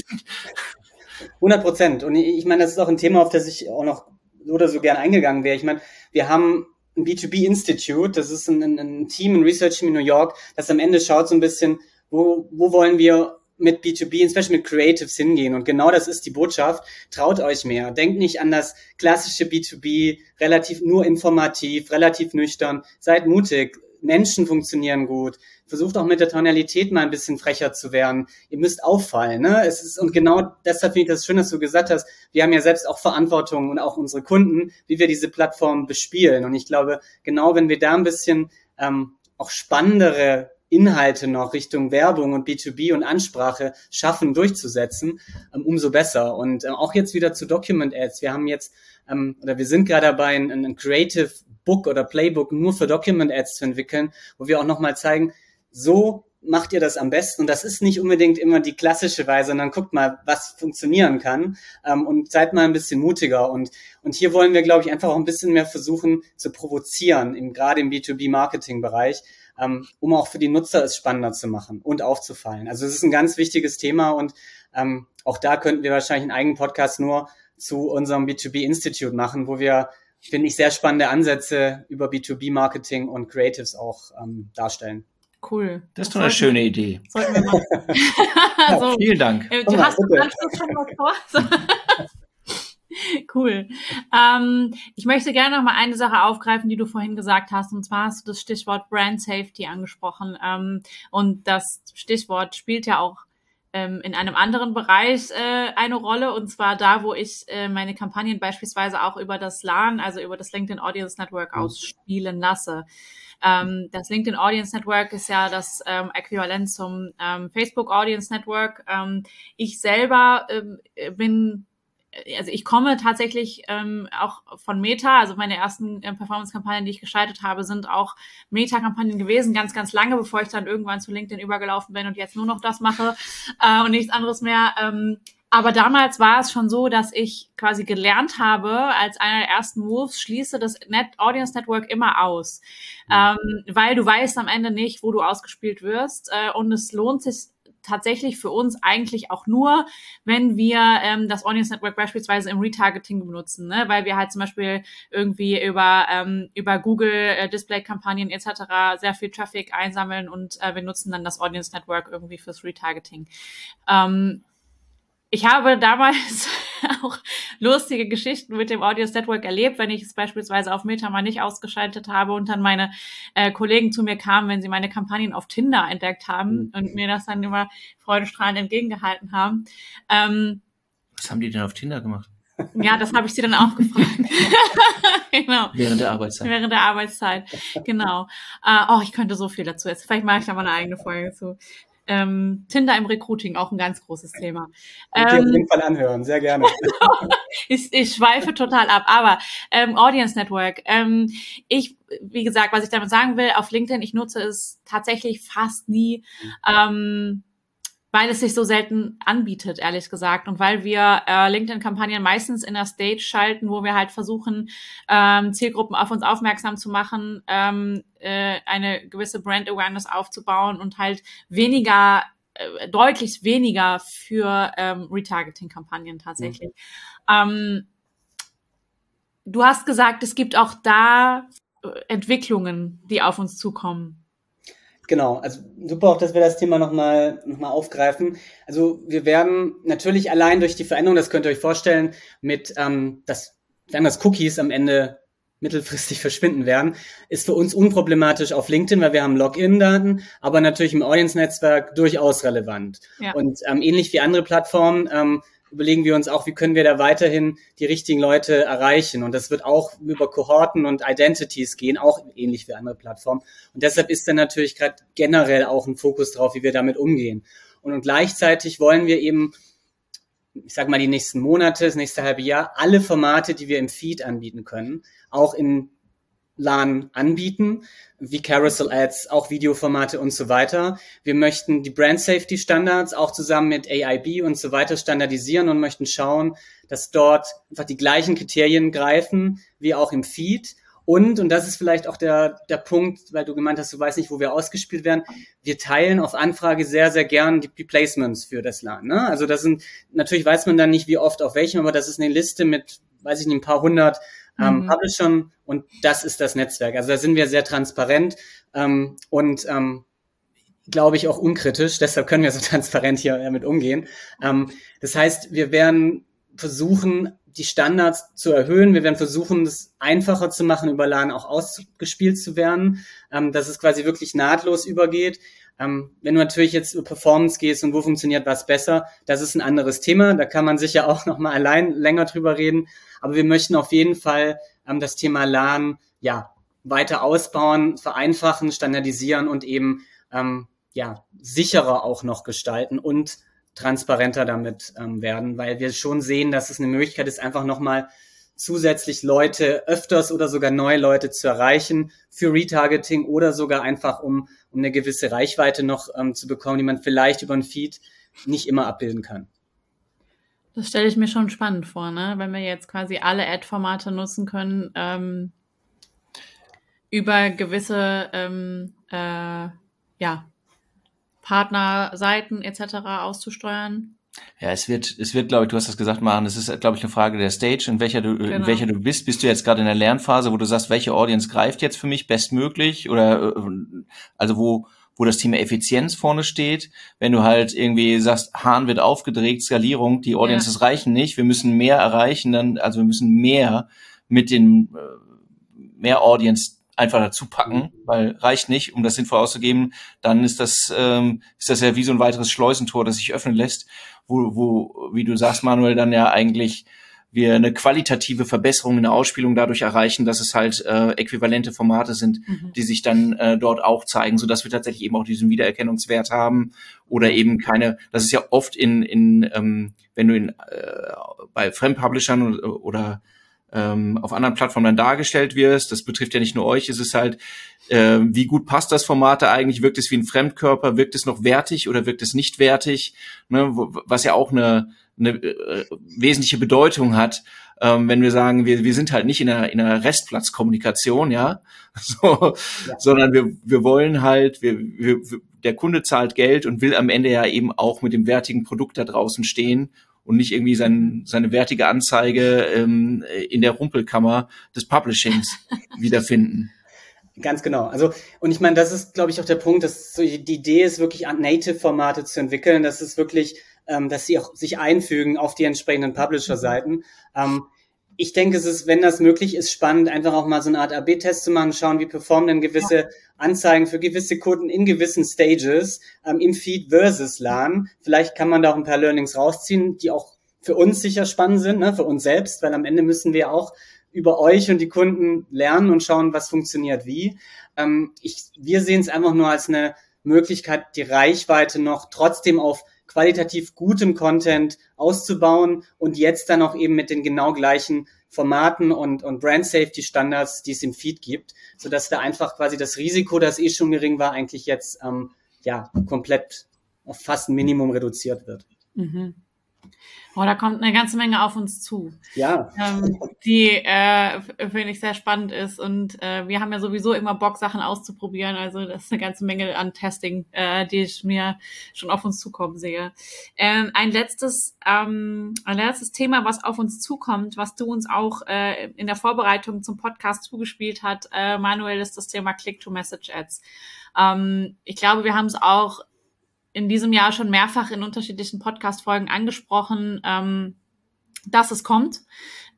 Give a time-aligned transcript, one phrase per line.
[1.37, 2.05] 100 Prozent.
[2.05, 4.07] Und ich meine, das ist auch ein Thema, auf das ich auch noch
[4.47, 5.57] so oder so gern eingegangen wäre.
[5.57, 5.81] Ich meine,
[6.13, 10.01] wir haben ein B2B Institute, das ist ein, ein Team, ein Research Team in New
[10.01, 14.59] York, das am Ende schaut so ein bisschen, wo, wo wollen wir mit B2B, especially
[14.59, 15.55] mit Creatives hingehen.
[15.55, 16.85] Und genau das ist die Botschaft.
[17.11, 17.93] Traut euch mehr.
[17.93, 22.83] Denkt nicht an das klassische B2B, relativ nur informativ, relativ nüchtern.
[22.99, 23.79] Seid mutig.
[24.03, 25.39] Menschen funktionieren gut.
[25.67, 28.27] Versucht auch mit der Tonalität mal ein bisschen frecher zu werden.
[28.51, 29.43] Ihr müsst auffallen.
[29.43, 29.65] Ne?
[29.67, 32.53] Es ist, und genau deshalb finde ich das schön, dass du gesagt hast, wir haben
[32.53, 36.45] ja selbst auch Verantwortung und auch unsere Kunden, wie wir diese Plattform bespielen.
[36.45, 41.91] Und ich glaube, genau wenn wir da ein bisschen ähm, auch spannendere Inhalte noch Richtung
[41.91, 45.21] Werbung und B2B und Ansprache schaffen durchzusetzen,
[45.55, 46.37] ähm, umso besser.
[46.37, 48.23] Und äh, auch jetzt wieder zu Document Ads.
[48.23, 48.73] Wir haben jetzt,
[49.09, 51.31] ähm, oder wir sind gerade dabei, ein, Creative
[51.65, 55.33] Book oder Playbook nur für Document Ads zu entwickeln, wo wir auch nochmal zeigen,
[55.71, 57.43] so macht ihr das am besten.
[57.43, 61.57] Und das ist nicht unbedingt immer die klassische Weise, sondern guckt mal, was funktionieren kann
[61.85, 63.51] ähm, und seid mal ein bisschen mutiger.
[63.51, 63.71] Und,
[64.03, 67.53] und hier wollen wir, glaube ich, einfach auch ein bisschen mehr versuchen zu provozieren, im,
[67.53, 69.23] gerade im B2B-Marketing-Bereich,
[69.63, 72.69] ähm, um auch für die Nutzer es spannender zu machen und aufzufallen.
[72.69, 74.35] Also es ist ein ganz wichtiges Thema und
[74.75, 79.59] ähm, auch da könnten wir wahrscheinlich einen eigenen Podcast nur zu unserem B2B-Institute machen, wo
[79.59, 79.91] wir
[80.23, 85.05] finde ich, sehr spannende Ansätze über B2B-Marketing und Creatives auch ähm, darstellen.
[85.51, 85.83] Cool.
[85.95, 87.01] Das ist doch eine schöne Idee.
[87.09, 87.65] Sollten wir machen.
[88.69, 89.51] ja, vielen Dank.
[89.51, 91.45] Du hast im Anschluss schon was vor.
[93.35, 93.69] Cool.
[94.15, 97.73] Ähm, ich möchte gerne noch mal eine Sache aufgreifen, die du vorhin gesagt hast.
[97.73, 100.37] Und zwar hast du das Stichwort Brand Safety angesprochen.
[100.45, 103.27] Ähm, und das Stichwort spielt ja auch
[103.73, 107.95] ähm, in einem anderen Bereich äh, eine Rolle und zwar da, wo ich äh, meine
[107.95, 111.63] Kampagnen beispielsweise auch über das LAN, also über das LinkedIn Audience Network mhm.
[111.63, 112.85] ausspielen lasse.
[113.43, 118.85] Ähm, das LinkedIn Audience Network ist ja das ähm, Äquivalent zum ähm, Facebook Audience Network.
[119.57, 120.47] Ich selber
[121.17, 121.67] bin
[122.39, 127.01] also ich komme tatsächlich ähm, auch von Meta, also meine ersten äh, Performance-Kampagnen, die ich
[127.01, 128.17] geschaltet habe, sind auch
[128.51, 132.37] Meta-Kampagnen gewesen, ganz, ganz lange, bevor ich dann irgendwann zu LinkedIn übergelaufen bin und jetzt
[132.37, 133.17] nur noch das mache
[133.61, 134.75] äh, und nichts anderes mehr.
[134.81, 135.19] Ähm,
[135.55, 139.81] Aber damals war es schon so, dass ich quasi gelernt habe, als einer der ersten
[139.81, 142.63] Moves, schließe das Net Audience Network immer aus.
[143.09, 143.15] Mhm.
[143.15, 146.31] Ähm, weil du weißt am Ende nicht, wo du ausgespielt wirst.
[146.33, 147.49] Äh, und es lohnt sich
[147.83, 149.87] tatsächlich für uns eigentlich auch nur,
[150.25, 153.85] wenn wir ähm, das Audience Network beispielsweise im Retargeting benutzen, ne?
[153.87, 159.01] weil wir halt zum Beispiel irgendwie über, ähm, über Google äh, Display-Kampagnen etc.
[159.01, 163.27] sehr viel Traffic einsammeln und äh, wir nutzen dann das Audience Network irgendwie fürs Retargeting.
[163.89, 164.45] Ähm,
[165.31, 166.49] ich habe damals
[167.03, 167.19] auch
[167.59, 171.41] lustige Geschichten mit dem Audience Network erlebt, wenn ich es beispielsweise auf Meta mal nicht
[171.41, 172.91] ausgeschaltet habe und dann meine
[173.35, 176.73] äh, Kollegen zu mir kamen, wenn sie meine Kampagnen auf Tinder entdeckt haben mhm.
[176.75, 177.69] und mir das dann immer
[177.99, 179.65] freudestrahlend entgegengehalten haben.
[180.09, 180.63] Ähm,
[181.17, 182.29] Was haben die denn auf Tinder gemacht?
[182.75, 184.09] Ja, das habe ich sie dann auch gefragt.
[185.33, 185.71] genau.
[185.73, 186.49] Während der Arbeitszeit.
[186.49, 187.45] Während der Arbeitszeit,
[187.85, 188.29] genau.
[188.65, 189.89] Uh, oh, ich könnte so viel dazu.
[189.89, 191.59] Jetzt vielleicht mache ich da mal eine eigene Folge zu.
[192.07, 194.67] Ähm, Tinder im Recruiting, auch ein ganz großes Thema.
[195.15, 196.67] Ähm, auf jeden Fall anhören, sehr gerne.
[197.69, 199.39] ich, ich schweife total ab, aber
[199.71, 200.83] ähm, Audience Network.
[200.85, 201.31] Ähm,
[201.69, 205.89] ich, wie gesagt, was ich damit sagen will, auf LinkedIn, ich nutze es tatsächlich fast
[205.89, 206.25] nie.
[206.43, 206.75] Mhm.
[206.75, 207.43] Ähm,
[208.13, 210.47] weil es sich so selten anbietet, ehrlich gesagt.
[210.47, 214.69] Und weil wir äh, LinkedIn-Kampagnen meistens in der Stage schalten, wo wir halt versuchen,
[215.09, 220.99] ähm, Zielgruppen auf uns aufmerksam zu machen, ähm, äh, eine gewisse Brand Awareness aufzubauen und
[220.99, 222.23] halt weniger
[222.55, 226.71] äh, deutlich weniger für ähm, Retargeting-Kampagnen tatsächlich.
[227.29, 227.35] Mhm.
[227.35, 227.87] Ähm,
[229.47, 231.49] du hast gesagt, es gibt auch da
[231.83, 234.22] äh, Entwicklungen, die auf uns zukommen.
[235.13, 238.39] Genau, also super auch, dass wir das Thema nochmal noch mal aufgreifen.
[238.67, 243.23] Also wir werden natürlich allein durch die Veränderung, das könnt ihr euch vorstellen, mit ähm,
[243.27, 243.59] das,
[243.91, 245.19] wenn das Cookies am Ende
[245.61, 246.97] mittelfristig verschwinden werden,
[247.29, 252.43] ist für uns unproblematisch auf LinkedIn, weil wir haben Login-Daten, aber natürlich im Audience-Netzwerk durchaus
[252.43, 253.01] relevant.
[253.19, 253.35] Ja.
[253.35, 255.43] Und ähm, ähnlich wie andere Plattformen ähm,
[255.73, 259.23] überlegen wir uns auch, wie können wir da weiterhin die richtigen Leute erreichen.
[259.23, 263.41] Und das wird auch über Kohorten und Identities gehen, auch ähnlich wie andere Plattformen.
[263.73, 267.45] Und deshalb ist dann natürlich gerade generell auch ein Fokus drauf, wie wir damit umgehen.
[267.81, 269.53] Und, und gleichzeitig wollen wir eben,
[270.55, 273.89] ich sag mal, die nächsten Monate, das nächste halbe Jahr, alle Formate, die wir im
[273.89, 275.91] Feed anbieten können, auch in
[276.63, 277.85] LAN anbieten,
[278.19, 280.99] wie Carousel Ads, auch Videoformate und so weiter.
[281.25, 285.81] Wir möchten die Brand Safety Standards auch zusammen mit AIB und so weiter standardisieren und
[285.81, 286.57] möchten schauen,
[286.89, 290.77] dass dort einfach die gleichen Kriterien greifen wie auch im Feed.
[291.05, 294.19] Und, und das ist vielleicht auch der, der Punkt, weil du gemeint hast, du weißt
[294.19, 295.25] nicht, wo wir ausgespielt werden.
[295.65, 299.07] Wir teilen auf Anfrage sehr, sehr gern die, Placements für das LAN.
[299.09, 299.27] Ne?
[299.27, 299.83] Also das sind,
[300.13, 303.01] natürlich weiß man dann nicht, wie oft auf welchem, aber das ist eine Liste mit,
[303.23, 304.21] weiß ich nicht, ein paar hundert
[304.59, 304.87] ähm, mhm.
[304.89, 306.97] Publishern und das ist das Netzwerk.
[306.97, 308.37] Also da sind wir sehr transparent
[308.75, 310.05] ähm, und ähm,
[310.91, 311.99] glaube ich auch unkritisch.
[311.99, 314.09] Deshalb können wir so transparent hier damit umgehen.
[314.43, 316.25] Ähm, das heißt, wir werden
[316.57, 318.95] versuchen, die Standards zu erhöhen.
[318.95, 323.69] Wir werden versuchen, es einfacher zu machen, über LAN auch ausgespielt zu werden, ähm, dass
[323.69, 325.39] es quasi wirklich nahtlos übergeht.
[325.79, 329.55] Ähm, wenn du natürlich jetzt über Performance gehst und wo funktioniert was besser, das ist
[329.55, 330.35] ein anderes Thema.
[330.35, 332.89] Da kann man sicher auch noch mal allein länger drüber reden.
[333.21, 336.55] Aber wir möchten auf jeden Fall ähm, das Thema LAN ja
[336.85, 343.39] weiter ausbauen, vereinfachen, standardisieren und eben ähm, ja sicherer auch noch gestalten und
[343.75, 348.09] transparenter damit ähm, werden, weil wir schon sehen, dass es eine Möglichkeit ist, einfach nochmal
[348.63, 354.49] zusätzlich Leute öfters oder sogar neue Leute zu erreichen für Retargeting oder sogar einfach um,
[354.71, 358.01] um eine gewisse Reichweite noch ähm, zu bekommen, die man vielleicht über ein Feed
[358.47, 359.49] nicht immer abbilden kann.
[360.75, 362.35] Das stelle ich mir schon spannend vor, ne?
[362.37, 365.51] wenn wir jetzt quasi alle Ad-Formate nutzen können, ähm,
[367.11, 369.69] über gewisse ähm, äh,
[370.19, 370.49] ja,
[371.43, 372.95] Partnerseiten etc.
[373.05, 374.15] auszusteuern.
[374.61, 376.97] Ja, es wird, es wird, glaube ich, du hast das gesagt, Maren, es ist, glaube
[376.97, 378.57] ich, eine Frage der Stage, in welcher du, genau.
[378.57, 379.27] in welcher du bist.
[379.27, 382.07] Bist du jetzt gerade in der Lernphase, wo du sagst, welche Audience greift jetzt für
[382.07, 383.11] mich bestmöglich?
[383.11, 383.61] Oder äh,
[384.39, 386.91] also wo, wo das Thema Effizienz vorne steht.
[387.19, 390.87] Wenn du halt irgendwie sagst, Hahn wird aufgedreht, Skalierung, die Audiences ja.
[390.87, 393.89] reichen nicht, wir müssen mehr erreichen, dann, also wir müssen mehr
[394.29, 397.93] mit den äh, mehr Audience einfach dazu packen, mhm.
[398.05, 402.05] weil reicht nicht, um das sinnvoll auszugeben, dann ist das, ähm, ist das ja wie
[402.05, 403.87] so ein weiteres Schleusentor, das sich öffnen lässt,
[404.27, 406.85] wo, wo, wie du sagst, Manuel, dann ja eigentlich
[407.35, 412.13] wir eine qualitative Verbesserung in der Ausspielung dadurch erreichen, dass es halt äh, äquivalente Formate
[412.15, 412.73] sind, mhm.
[412.77, 416.31] die sich dann äh, dort auch zeigen, so dass wir tatsächlich eben auch diesen Wiedererkennungswert
[416.31, 416.73] haben
[417.07, 417.97] oder eben keine.
[418.13, 420.53] Das ist ja oft in in ähm, wenn du in äh,
[421.55, 423.23] bei Fremdpublishern oder, oder
[423.73, 425.93] ähm, auf anderen Plattformen dann dargestellt wirst.
[425.93, 426.89] Das betrifft ja nicht nur euch.
[426.89, 427.39] Es ist halt,
[427.89, 429.83] äh, wie gut passt das Format da eigentlich?
[429.83, 430.97] Wirkt es wie ein Fremdkörper?
[430.97, 433.15] Wirkt es noch wertig oder wirkt es nicht wertig?
[433.49, 433.71] Ne,
[434.07, 435.85] was ja auch eine eine äh,
[436.17, 437.43] wesentliche Bedeutung hat,
[437.81, 441.61] ähm, wenn wir sagen, wir, wir sind halt nicht in einer, in einer Restplatzkommunikation, ja,
[442.01, 442.55] so,
[442.89, 442.95] ja.
[442.99, 445.21] sondern wir, wir wollen halt, wir, wir,
[445.65, 448.99] der Kunde zahlt Geld und will am Ende ja eben auch mit dem wertigen Produkt
[448.99, 449.91] da draußen stehen
[450.25, 455.59] und nicht irgendwie sein, seine wertige Anzeige ähm, in der Rumpelkammer des Publishings
[455.99, 456.71] wiederfinden.
[457.41, 457.87] Ganz genau.
[457.87, 460.83] Also, und ich meine, das ist, glaube ich, auch der Punkt, dass so die Idee
[460.83, 462.83] ist, wirklich Native-Formate zu entwickeln.
[462.83, 463.57] Das ist wirklich,
[463.87, 467.05] ähm, dass sie auch sich einfügen auf die entsprechenden Publisher-Seiten.
[467.35, 467.65] Ähm,
[468.17, 470.93] ich denke, es ist, wenn das möglich ist, spannend, einfach auch mal so eine Art
[470.93, 473.09] AB-Test zu machen, schauen, wie performen denn gewisse ja.
[473.37, 477.89] Anzeigen für gewisse Kunden in gewissen Stages ähm, im Feed versus LAN.
[478.01, 481.61] Vielleicht kann man da auch ein paar Learnings rausziehen, die auch für uns sicher spannend
[481.61, 483.73] sind, ne, für uns selbst, weil am Ende müssen wir auch
[484.13, 487.39] über euch und die Kunden lernen und schauen, was funktioniert wie.
[487.77, 492.85] Ähm, ich, wir sehen es einfach nur als eine Möglichkeit, die Reichweite noch trotzdem auf
[493.13, 499.23] qualitativ gutem Content auszubauen und jetzt dann auch eben mit den genau gleichen Formaten und,
[499.23, 502.97] und Brand Safety Standards, die es im Feed gibt, so dass da einfach quasi das
[502.97, 505.33] Risiko, das eh schon gering war, eigentlich jetzt ähm,
[505.65, 506.67] ja komplett
[507.05, 508.65] auf fast ein Minimum reduziert wird.
[508.95, 509.35] Mhm.
[510.35, 512.11] Oh, da kommt eine ganze Menge auf uns zu.
[512.35, 512.71] Ja.
[512.79, 515.79] Ähm, die, äh, finde ich, sehr spannend ist.
[515.79, 518.57] Und äh, wir haben ja sowieso immer Bock, Sachen auszuprobieren.
[518.57, 521.59] Also das ist eine ganze Menge an Testing, äh, die ich mir
[521.93, 523.13] schon auf uns zukommen sehe.
[523.59, 528.41] Ähm, ein letztes, ähm, ein letztes Thema, was auf uns zukommt, was du uns auch
[528.47, 533.61] äh, in der Vorbereitung zum Podcast zugespielt hat, äh, Manuel, ist das Thema Click-to-Message-Ads.
[534.19, 536.01] Ähm, ich glaube, wir haben es auch
[536.73, 540.77] in diesem Jahr schon mehrfach in unterschiedlichen Podcast-Folgen angesprochen, ähm,
[541.47, 542.21] dass es kommt.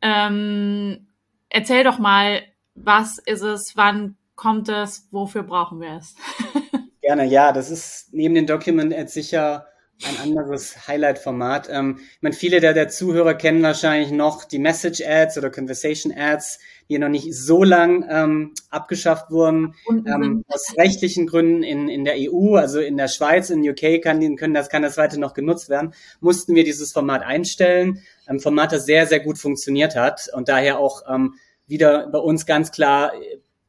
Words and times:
Ähm, 0.03 1.07
erzähl 1.49 1.85
doch 1.85 1.99
mal, 1.99 2.43
was 2.75 3.19
ist 3.19 3.43
es, 3.43 3.77
wann 3.77 4.17
kommt 4.35 4.69
es, 4.69 5.09
wofür 5.11 5.43
brauchen 5.43 5.81
wir 5.81 5.99
es? 5.99 6.17
Gerne, 7.03 7.27
ja, 7.27 7.53
das 7.53 7.71
ist 7.71 8.09
neben 8.13 8.35
den 8.35 8.47
Document 8.47 8.93
Ads 8.95 9.15
sicher 9.15 9.67
ein 10.03 10.19
anderes 10.21 10.89
Highlight-Format. 10.89 11.69
Ähm, 11.71 11.99
ich 11.99 12.23
meine, 12.23 12.35
viele 12.35 12.61
der, 12.61 12.73
der 12.73 12.89
Zuhörer 12.89 13.35
kennen 13.35 13.63
wahrscheinlich 13.63 14.11
noch 14.11 14.45
die 14.45 14.59
Message 14.59 15.03
Ads 15.07 15.39
oder 15.39 15.51
Conversation 15.51 16.13
Ads, 16.17 16.59
die 16.89 16.99
noch 16.99 17.09
nicht 17.09 17.35
so 17.35 17.65
lang 17.65 18.07
ähm, 18.09 18.53
abgeschafft 18.71 19.31
wurden. 19.31 19.75
Ähm, 19.89 20.45
aus 20.49 20.75
rechtlichen 20.77 21.27
Gründen 21.27 21.63
in, 21.63 21.89
in 21.89 22.05
der 22.05 22.17
EU, 22.19 22.57
also 22.57 22.81
in 22.81 22.97
der 22.97 23.09
Schweiz, 23.09 23.51
in 23.51 23.69
UK 23.69 24.03
kann, 24.03 24.37
können 24.37 24.55
das, 24.55 24.69
kann 24.69 24.83
das 24.83 24.97
weiter 24.97 25.19
noch 25.19 25.35
genutzt 25.35 25.69
werden, 25.69 25.95
mussten 26.21 26.55
wir 26.55 26.65
dieses 26.65 26.93
Format 26.93 27.23
einstellen. 27.23 28.03
Ein 28.27 28.41
Format, 28.41 28.73
das 28.73 28.87
sehr, 28.87 29.07
sehr 29.07 29.21
gut 29.21 29.39
funktioniert 29.39 29.97
hat 29.97 30.29
und 30.35 30.49
daher 30.49 30.79
auch 30.79 31.03
ähm, 31.09 31.35
wieder 31.67 32.09
bei 32.09 32.19
uns 32.19 32.47
ganz 32.47 32.71
klar 32.71 33.13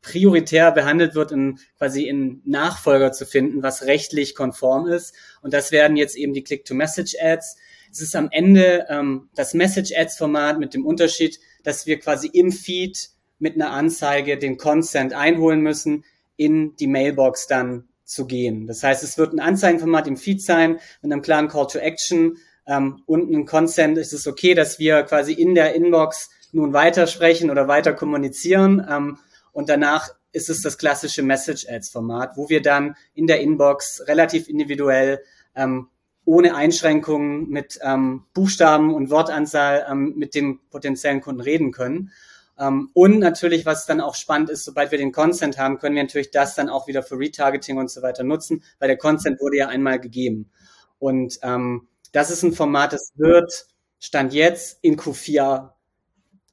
prioritär 0.05 0.71
behandelt 0.71 1.15
wird, 1.15 1.31
in, 1.31 1.59
quasi 1.77 2.07
in 2.07 2.41
Nachfolger 2.45 3.11
zu 3.11 3.25
finden, 3.25 3.63
was 3.63 3.83
rechtlich 3.83 4.35
konform 4.35 4.87
ist. 4.87 5.15
Und 5.41 5.53
das 5.53 5.71
werden 5.71 5.97
jetzt 5.97 6.15
eben 6.15 6.33
die 6.33 6.43
Click-to-Message-Ads. 6.43 7.57
Es 7.91 8.01
ist 8.01 8.15
am 8.15 8.29
Ende 8.31 8.85
ähm, 8.89 9.29
das 9.35 9.53
Message-Ads-Format 9.55 10.59
mit 10.59 10.73
dem 10.75 10.85
Unterschied, 10.85 11.39
dass 11.65 11.85
wir 11.85 11.99
quasi 11.99 12.27
im 12.27 12.51
Feed 12.51 13.09
mit 13.39 13.55
einer 13.55 13.71
Anzeige 13.71 14.37
den 14.37 14.57
Consent 14.57 15.13
einholen 15.13 15.61
müssen, 15.61 16.05
in 16.37 16.75
die 16.77 16.87
Mailbox 16.87 17.47
dann 17.47 17.87
zu 18.03 18.27
gehen. 18.27 18.67
Das 18.67 18.83
heißt, 18.83 19.03
es 19.03 19.17
wird 19.17 19.33
ein 19.33 19.39
Anzeigenformat 19.39 20.07
im 20.07 20.17
Feed 20.17 20.41
sein 20.41 20.79
mit 21.01 21.11
einem 21.11 21.21
klaren 21.21 21.47
Call 21.47 21.67
to 21.67 21.79
Action 21.79 22.37
ähm, 22.67 23.01
und 23.05 23.31
ein 23.31 23.45
Consent. 23.45 23.97
Ist 23.97 24.13
es 24.13 24.27
okay, 24.27 24.53
dass 24.53 24.79
wir 24.79 25.03
quasi 25.03 25.33
in 25.33 25.55
der 25.55 25.75
Inbox 25.75 26.29
nun 26.51 26.73
weitersprechen 26.73 27.49
oder 27.49 27.67
weiter 27.67 27.93
kommunizieren? 27.93 28.85
Ähm, 28.89 29.17
und 29.51 29.69
danach 29.69 30.09
ist 30.31 30.49
es 30.49 30.61
das 30.61 30.77
klassische 30.77 31.23
Message 31.23 31.65
Ads 31.67 31.89
Format, 31.89 32.35
wo 32.35 32.49
wir 32.49 32.61
dann 32.61 32.95
in 33.13 33.25
der 33.25 33.39
Inbox 33.41 34.03
relativ 34.07 34.49
individuell 34.49 35.21
ähm, 35.55 35.87
ohne 36.25 36.55
Einschränkungen 36.55 37.49
mit 37.49 37.79
ähm, 37.81 38.23
Buchstaben 38.33 38.93
und 38.93 39.09
Wortanzahl 39.09 39.85
ähm, 39.89 40.13
mit 40.17 40.35
dem 40.35 40.59
potenziellen 40.69 41.21
Kunden 41.21 41.41
reden 41.41 41.71
können. 41.71 42.11
Ähm, 42.57 42.89
und 42.93 43.19
natürlich, 43.19 43.65
was 43.65 43.85
dann 43.85 44.01
auch 44.01 44.15
spannend 44.15 44.49
ist, 44.49 44.65
sobald 44.65 44.91
wir 44.91 44.97
den 44.97 45.11
Consent 45.11 45.57
haben, 45.57 45.77
können 45.77 45.95
wir 45.95 46.03
natürlich 46.03 46.31
das 46.31 46.55
dann 46.55 46.69
auch 46.69 46.87
wieder 46.87 47.03
für 47.03 47.19
Retargeting 47.19 47.77
und 47.77 47.91
so 47.91 48.01
weiter 48.01 48.23
nutzen, 48.23 48.63
weil 48.79 48.87
der 48.87 48.97
Consent 48.97 49.39
wurde 49.39 49.57
ja 49.57 49.67
einmal 49.67 49.99
gegeben. 49.99 50.49
Und 50.99 51.39
ähm, 51.43 51.87
das 52.11 52.31
ist 52.31 52.43
ein 52.43 52.53
Format, 52.53 52.93
das 52.93 53.11
wird 53.15 53.67
Stand 53.99 54.33
jetzt 54.33 54.79
in 54.81 54.97
Q4 54.97 55.69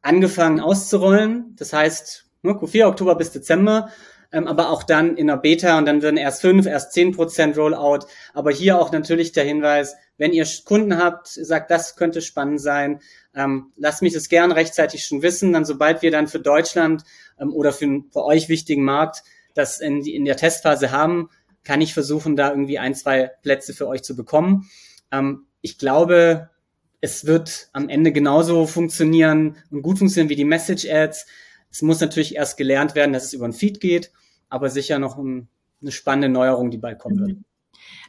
angefangen 0.00 0.60
auszurollen. 0.60 1.54
Das 1.56 1.72
heißt, 1.72 2.26
ne, 2.42 2.52
Q4, 2.52 2.86
Oktober 2.86 3.14
bis 3.14 3.30
Dezember 3.30 3.90
ähm, 4.32 4.46
aber 4.46 4.70
auch 4.70 4.82
dann 4.82 5.16
in 5.16 5.26
der 5.26 5.36
Beta 5.36 5.78
und 5.78 5.86
dann 5.86 6.02
würden 6.02 6.16
erst 6.16 6.40
fünf, 6.40 6.66
erst 6.66 6.92
zehn 6.92 7.12
Prozent 7.12 7.56
Rollout. 7.56 8.06
Aber 8.32 8.50
hier 8.50 8.78
auch 8.78 8.90
natürlich 8.90 9.32
der 9.32 9.44
Hinweis, 9.44 9.94
wenn 10.16 10.32
ihr 10.32 10.46
Kunden 10.64 10.96
habt, 10.98 11.28
sagt, 11.28 11.70
das 11.70 11.96
könnte 11.96 12.22
spannend 12.22 12.60
sein, 12.60 13.00
ähm, 13.34 13.72
lasst 13.76 14.02
mich 14.02 14.14
das 14.14 14.28
gern 14.28 14.52
rechtzeitig 14.52 15.04
schon 15.04 15.22
wissen. 15.22 15.52
Dann 15.52 15.64
sobald 15.64 16.02
wir 16.02 16.10
dann 16.10 16.28
für 16.28 16.40
Deutschland 16.40 17.04
ähm, 17.38 17.52
oder 17.52 17.72
für 17.72 17.84
einen 17.84 18.10
für 18.10 18.24
euch 18.24 18.48
wichtigen 18.48 18.84
Markt 18.84 19.22
das 19.54 19.80
in, 19.80 20.04
in 20.04 20.24
der 20.24 20.36
Testphase 20.38 20.90
haben, 20.90 21.28
kann 21.62 21.82
ich 21.82 21.92
versuchen, 21.92 22.34
da 22.34 22.50
irgendwie 22.50 22.78
ein, 22.78 22.94
zwei 22.94 23.30
Plätze 23.42 23.74
für 23.74 23.86
euch 23.86 24.02
zu 24.02 24.16
bekommen. 24.16 24.70
Ähm, 25.10 25.46
ich 25.60 25.76
glaube, 25.78 26.48
es 27.02 27.26
wird 27.26 27.68
am 27.72 27.88
Ende 27.88 28.12
genauso 28.12 28.66
funktionieren 28.66 29.56
und 29.70 29.82
gut 29.82 29.98
funktionieren 29.98 30.30
wie 30.30 30.36
die 30.36 30.44
Message 30.44 30.88
Ads. 30.88 31.26
Es 31.70 31.82
muss 31.82 32.00
natürlich 32.00 32.36
erst 32.36 32.56
gelernt 32.56 32.94
werden, 32.94 33.12
dass 33.12 33.24
es 33.24 33.32
über 33.34 33.44
ein 33.44 33.52
Feed 33.52 33.80
geht 33.80 34.10
aber 34.52 34.68
sicher 34.68 34.98
noch 34.98 35.16
ein, 35.16 35.48
eine 35.80 35.92
spannende 35.92 36.28
Neuerung, 36.28 36.70
die 36.70 36.78
bald 36.78 36.98
kommen 36.98 37.18
wird. 37.18 37.38